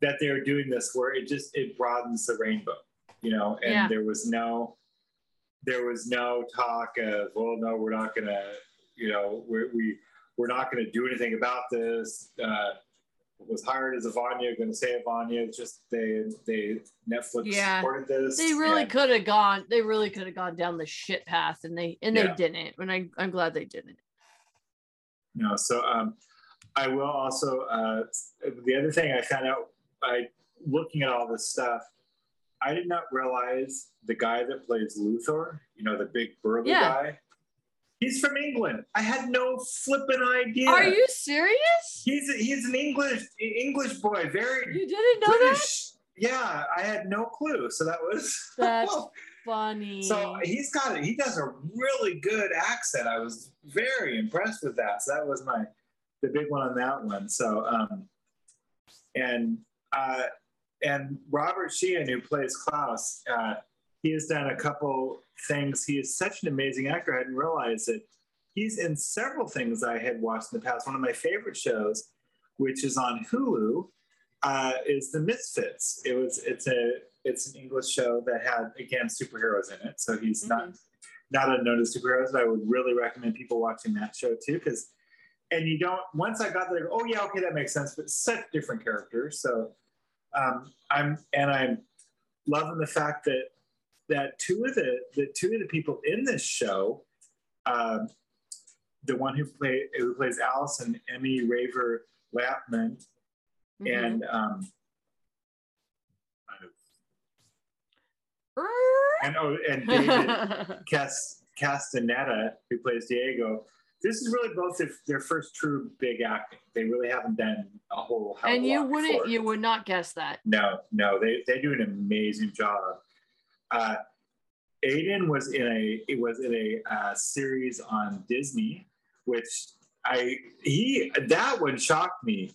[0.02, 2.78] that they're doing this, where it just it broadens the rainbow,
[3.22, 3.58] you know.
[3.64, 3.88] And Yeah.
[3.90, 4.78] there was no,
[5.64, 8.44] there was no talk of, well, no, we're not gonna,
[9.02, 9.98] you know, we're, we
[10.38, 12.30] we're not going to do anything about this.
[12.44, 12.70] Uh,
[13.40, 15.42] was hired as a Vanya, going to say a Vanya.
[15.42, 16.78] It's just they they
[17.12, 17.80] Netflix Yeah.
[17.82, 18.38] supported this.
[18.38, 21.76] they really could have gone they really could have gone down the shit path and
[21.76, 22.36] they and they Yeah.
[22.36, 23.98] didn't and I, i'm glad they didn't
[25.36, 26.14] know so um
[26.76, 28.04] i will also uh
[28.66, 29.70] the other thing i found out
[30.02, 30.28] by
[30.68, 31.82] looking at all this stuff
[32.62, 36.82] i did not realize the guy that plays luther you know the big burly Yeah.
[36.82, 37.20] guy
[38.02, 43.24] he's from england i had no flipping idea are you serious he's he's an english
[43.40, 45.66] english boy very you didn't know that
[46.18, 48.94] yeah i had no clue so that was That's
[49.46, 51.04] funny So he's got it.
[51.04, 53.08] He does a really good accent.
[53.08, 55.02] I was very impressed with that.
[55.02, 55.64] So that was my
[56.22, 57.28] the big one on that one.
[57.28, 58.08] So um,
[59.16, 59.58] and
[59.92, 60.24] uh,
[60.84, 63.56] and Robert Sheehan, who plays Klaus, uh,
[64.02, 65.86] he has done a couple things.
[65.86, 67.14] He is such an amazing actor.
[67.14, 68.04] I hadn't realized it.
[68.54, 70.86] He's in several things I had watched in the past.
[70.86, 72.10] One of my favorite shows,
[72.58, 73.88] which is on Hulu,
[74.44, 76.02] uh, is The Misfits.
[76.06, 76.94] It was it's a
[77.24, 80.02] it's an English show that had again superheroes in it.
[80.02, 80.70] So he's not
[81.32, 84.90] not unknown to superheroes, but I would really recommend people watching that show too because
[85.52, 88.46] and you don't once I got there, oh yeah, okay, that makes sense, but such
[88.52, 89.42] different characters.
[89.42, 89.72] So
[90.34, 91.80] um, I'm and I'm
[92.48, 93.44] loving the fact that
[94.10, 97.04] that two of the the two of the people in this show,
[97.66, 98.08] um,
[99.06, 102.98] the one who play who plays Allison, Emmy Raver Lapman,
[103.82, 104.06] Mhm.
[104.06, 104.72] and um,
[109.24, 113.66] and oh, and David Cas- Castaneda, who plays Diego.
[114.04, 116.58] This is really both their, their first true big acting.
[116.74, 119.28] They really haven't done a whole and you wouldn't before.
[119.28, 122.80] you would not guess that No, no, they they do an amazing job.
[123.72, 123.96] Uh,
[124.84, 128.88] Aidan was in a it was in a uh, series on Disney,
[129.26, 129.46] which
[130.06, 132.54] I he that one shocked me.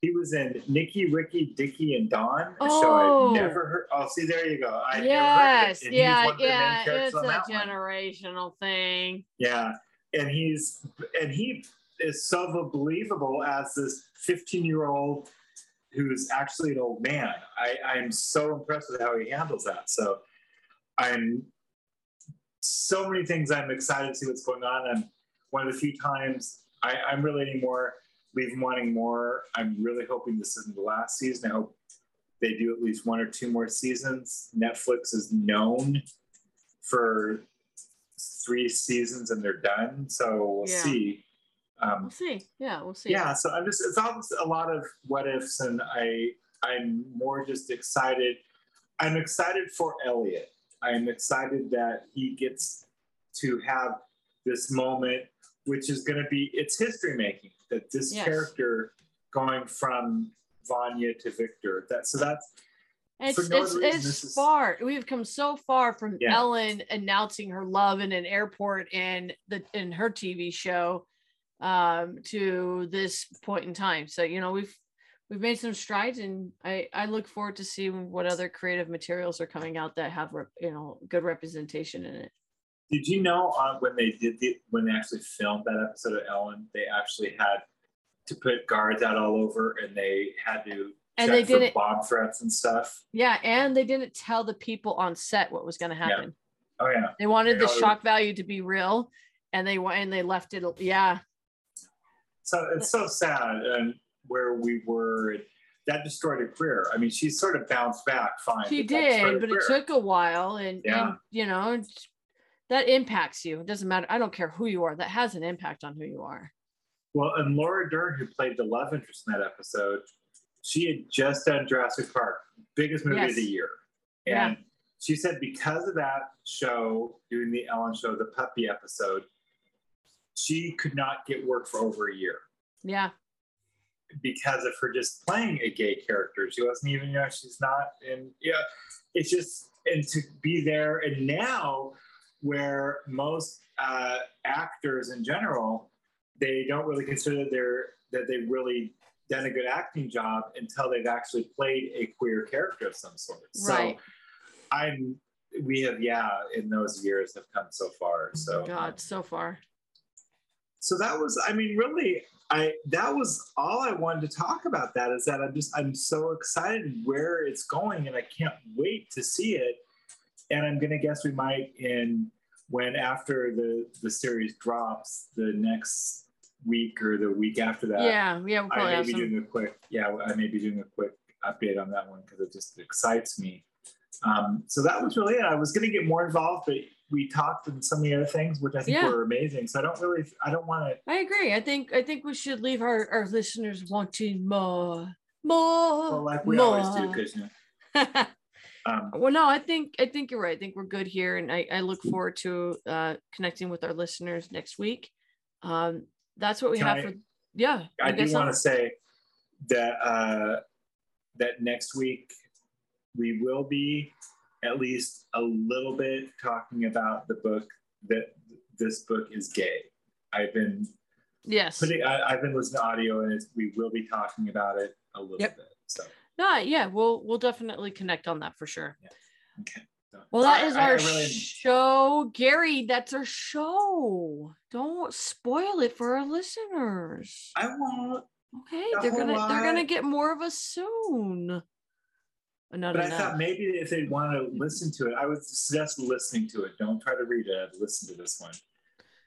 [0.00, 3.30] He was in Nicky, Ricky, Dicky, and Dawn, Oh.
[3.30, 3.86] I never heard.
[3.90, 4.82] Oh, see, there you go.
[4.86, 5.82] I yes.
[5.90, 7.58] Yeah one of the main yeah it's a that one.
[7.58, 9.72] generational thing Yeah,
[10.12, 10.86] and he's
[11.20, 11.64] and he
[12.00, 15.30] is so believable as this 15 year old
[15.92, 17.32] who's actually an old man.
[17.56, 19.88] I, I'm so impressed with how he handles that.
[19.88, 20.18] So
[20.98, 21.42] I'm
[22.60, 24.88] so many things I'm excited to see what's going on.
[24.90, 25.04] And
[25.50, 27.94] one of the few times I, I'm really more,
[28.34, 29.42] leaving wanting more.
[29.54, 31.50] I'm really hoping this isn't the last season.
[31.50, 31.76] I hope
[32.40, 34.48] they do at least one or two more seasons.
[34.58, 36.02] Netflix is known
[36.82, 37.44] for
[38.46, 40.08] three seasons and they're done.
[40.08, 40.82] So we'll Yeah.
[40.82, 41.24] see.
[41.82, 44.70] Um, we'll see yeah we'll see yeah so i'm just it's all just a lot
[44.72, 46.28] of what ifs and i
[46.62, 48.36] i'm more just excited
[49.00, 50.50] i'm excited for elliot
[50.84, 52.86] i'm excited that he gets
[53.34, 53.92] to have
[54.44, 55.22] this moment
[55.64, 58.24] which is going to be it's history making that this Yes.
[58.24, 58.92] character
[59.32, 60.30] going from
[60.68, 62.46] vanya to victor that so that's
[63.20, 64.76] It's no it's reason, it's is- far.
[64.82, 66.34] We've come so far from Yeah.
[66.36, 71.06] Ellen announcing her love in an airport in the in her TV show
[71.60, 74.08] um to this point in time.
[74.08, 74.74] So you know we've
[75.34, 79.40] we've made some strides, and I I look forward to seeing what other creative materials
[79.40, 82.30] are coming out that have rep, you know good representation in it.
[82.90, 86.22] Did you know uh, when they did the, when they actually filmed that episode of
[86.30, 87.58] Ellen, they actually had
[88.26, 92.40] to put guards out all over, and they had to And they didn't- bomb threats
[92.42, 93.02] and stuff.
[93.12, 96.08] Yeah, and they didn't tell the people on set what was going to Yeah.
[96.08, 96.34] happen.
[96.78, 99.10] Oh yeah, They wanted the Yeah, I- shock value to be real,
[99.52, 100.62] and they went and they left it.
[100.78, 101.18] Yeah,
[102.42, 103.94] So it's so sad and
[104.26, 105.36] where we were.
[105.86, 106.86] That destroyed her career.
[106.94, 108.66] I mean, she sort of bounced back fine.
[108.70, 111.08] she did, but it took a while, and, Yeah.
[111.08, 111.82] and you know
[112.70, 113.60] that impacts you.
[113.60, 114.06] It doesn't matter.
[114.08, 114.96] I don't care who you are.
[114.96, 116.50] That has an impact on who you are.
[117.12, 120.00] Well, and Laura Dern, who played the love interest in that episode,
[120.62, 122.36] she had just done Jurassic Park,
[122.74, 123.30] biggest movie Yes.
[123.32, 123.68] of the year.
[124.24, 124.46] Yeah.
[124.48, 124.56] And
[125.00, 129.24] she said because of that show, doing the Ellen show, the puppy episode,
[130.34, 132.38] she could not get work for over a year
[132.82, 133.10] Yeah,
[134.22, 136.48] because of her just playing a gay character.
[136.50, 138.62] She wasn't even, you know, she's not in, yeah,
[139.14, 140.98] it's just, and to be there.
[140.98, 141.92] And now,
[142.40, 145.90] where most uh, actors in general,
[146.40, 148.94] they don't really consider that they're, that they've really
[149.30, 153.40] done a good acting job until they've actually played a queer character of some sort.
[153.66, 153.96] Right.
[153.96, 154.02] So
[154.70, 155.16] I'm,
[155.62, 158.30] we have, yeah, in those years have come so far.
[158.34, 159.58] So, God, so far.
[160.80, 164.94] so that was i mean really i that was all i wanted to talk about
[164.94, 169.10] that is that i'm just i'm so excited where it's going and i can't wait
[169.10, 169.76] to see it
[170.50, 172.30] and i'm gonna guess we might in
[172.70, 176.26] when after the the series drops the next
[176.66, 179.20] week or the week after that yeah, yeah, we'll probably i may be some.
[179.20, 181.12] doing a quick yeah i may be doing a quick
[181.44, 183.64] update on that one because it just excites me
[184.22, 186.76] um, so that was really it i was going to get more involved but
[187.14, 189.08] we talked and some of the other things which i think Yeah.
[189.08, 191.50] were amazing so i don't really i don't want to I agree.
[191.58, 194.96] I think I think we should leave our, our listeners wanting more,
[195.52, 196.66] more, Well, like we more.
[196.80, 197.46] always do, Krishna.
[198.86, 200.56] Um, well, no, I think I think you're right.
[200.58, 203.94] I think we're good here, and I, I look forward to uh, connecting with our
[203.94, 205.10] listeners next week.
[205.62, 205.92] Um,
[206.36, 207.12] that's what we have I- for.
[207.54, 208.92] Yeah, I you do want to say
[209.70, 210.56] that uh,
[211.40, 212.30] that next week
[213.16, 214.12] we will be
[214.64, 217.66] at least a little bit talking about the book
[218.08, 218.34] that
[218.78, 219.78] this book is gay.
[220.32, 220.86] I've been
[221.44, 221.78] Yes.
[221.78, 224.96] putting, I, I've been listening to audio, and it's, we will be talking about it
[225.14, 225.56] a little Yep.
[225.56, 225.66] bit.
[225.86, 226.02] So
[226.38, 228.96] No, yeah, we'll we'll definitely connect on that for sure.
[229.60, 229.82] okay.
[230.10, 232.86] So, Well, that is I- is I- I our really- show, Gary.
[232.86, 234.54] That's our show.
[234.70, 237.52] Don't spoil it for our listeners.
[237.56, 238.24] I won't.
[238.62, 241.60] Okay, a they're gonna they're gonna get more of us soon.
[242.76, 243.18] Not But I enough.
[243.20, 246.72] thought maybe if they want to listen to it, I would suggest listening to it.
[246.78, 247.70] Don't try to read it.
[247.80, 248.52] Listen to this one,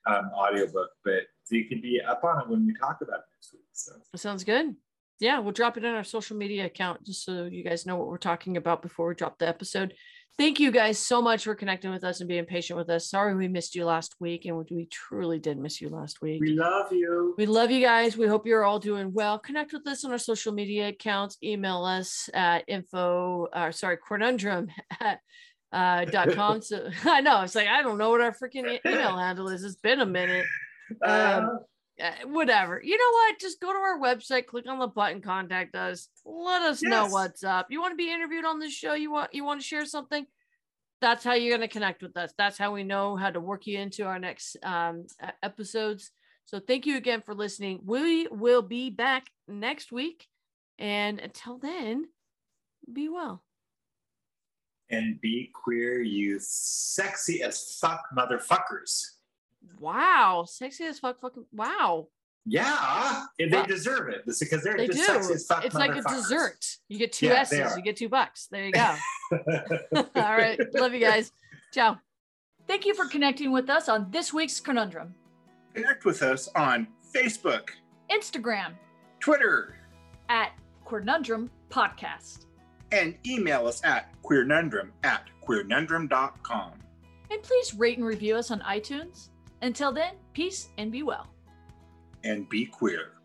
[0.06, 0.90] um, audiobook.
[1.04, 3.64] But you can be up on it when we talk about it next week.
[3.74, 4.76] So That sounds good.
[5.20, 8.08] Yeah, we'll drop it in our social media account just so you guys know what
[8.08, 9.94] we're talking about before we drop the episode.
[10.38, 13.10] Thank you guys so much for connecting with us and being patient with us.
[13.10, 16.42] Sorry we missed you last week, and we truly did miss you last week.
[16.42, 17.34] we love you.
[17.40, 18.16] We love you guys.
[18.16, 19.40] We hope you're all doing well.
[19.40, 21.38] Connect with us on our social media accounts.
[21.44, 24.70] Email us at info, uh, sorry, queernundrum
[25.00, 25.22] at
[25.72, 26.62] uh, dot com.
[26.62, 29.64] So I know it's like I don't know what our freaking email handle is.
[29.64, 30.46] It's been a minute.
[31.04, 31.42] Um, uh,
[32.26, 32.82] whatever.
[32.84, 33.40] You know what?
[33.40, 36.10] Just go to our website, click on the button, contact us.
[36.26, 37.68] Let us know what's up.
[37.70, 38.94] You want to be interviewed on this show?
[38.94, 40.26] You want you want to share something?
[41.02, 42.34] That's how you're going to connect with us.
[42.38, 45.06] That's how we know how to work you into our next um,
[45.44, 46.12] episodes.
[46.46, 47.82] So thank you again for listening.
[47.86, 50.28] We will be back next week,
[50.80, 52.06] and until then,
[52.92, 53.44] be well.
[54.90, 59.17] and be queer, you sexy as fuck motherfuckers.
[59.80, 62.08] Wow, sexy as fuck, fucking wow.
[62.50, 64.22] Yeah, and they deserve it.
[64.26, 65.06] Because they're They just do.
[65.06, 66.16] sexy as fuck It's like a motherfuckers.
[66.16, 66.66] dessert.
[66.88, 68.48] You get two Yeah, S's, you get two bucks.
[68.50, 68.96] There you go.
[69.96, 70.58] All right.
[70.74, 71.32] Love you guys.
[71.74, 71.98] Ciao.
[72.66, 75.12] Thank you for connecting with us on this week's Queernundrum.
[75.74, 77.70] Connect with us on Facebook,
[78.10, 78.74] Instagram
[79.20, 79.76] Twitter,
[80.30, 80.52] at
[80.86, 82.46] Queernundrum Podcast.
[82.94, 86.72] and email us at queernundrum at queernundrum.com.
[87.30, 89.30] And please rate and review us on iTunes.
[89.62, 91.28] Until then, peace and be well.
[92.24, 93.17] And be queer.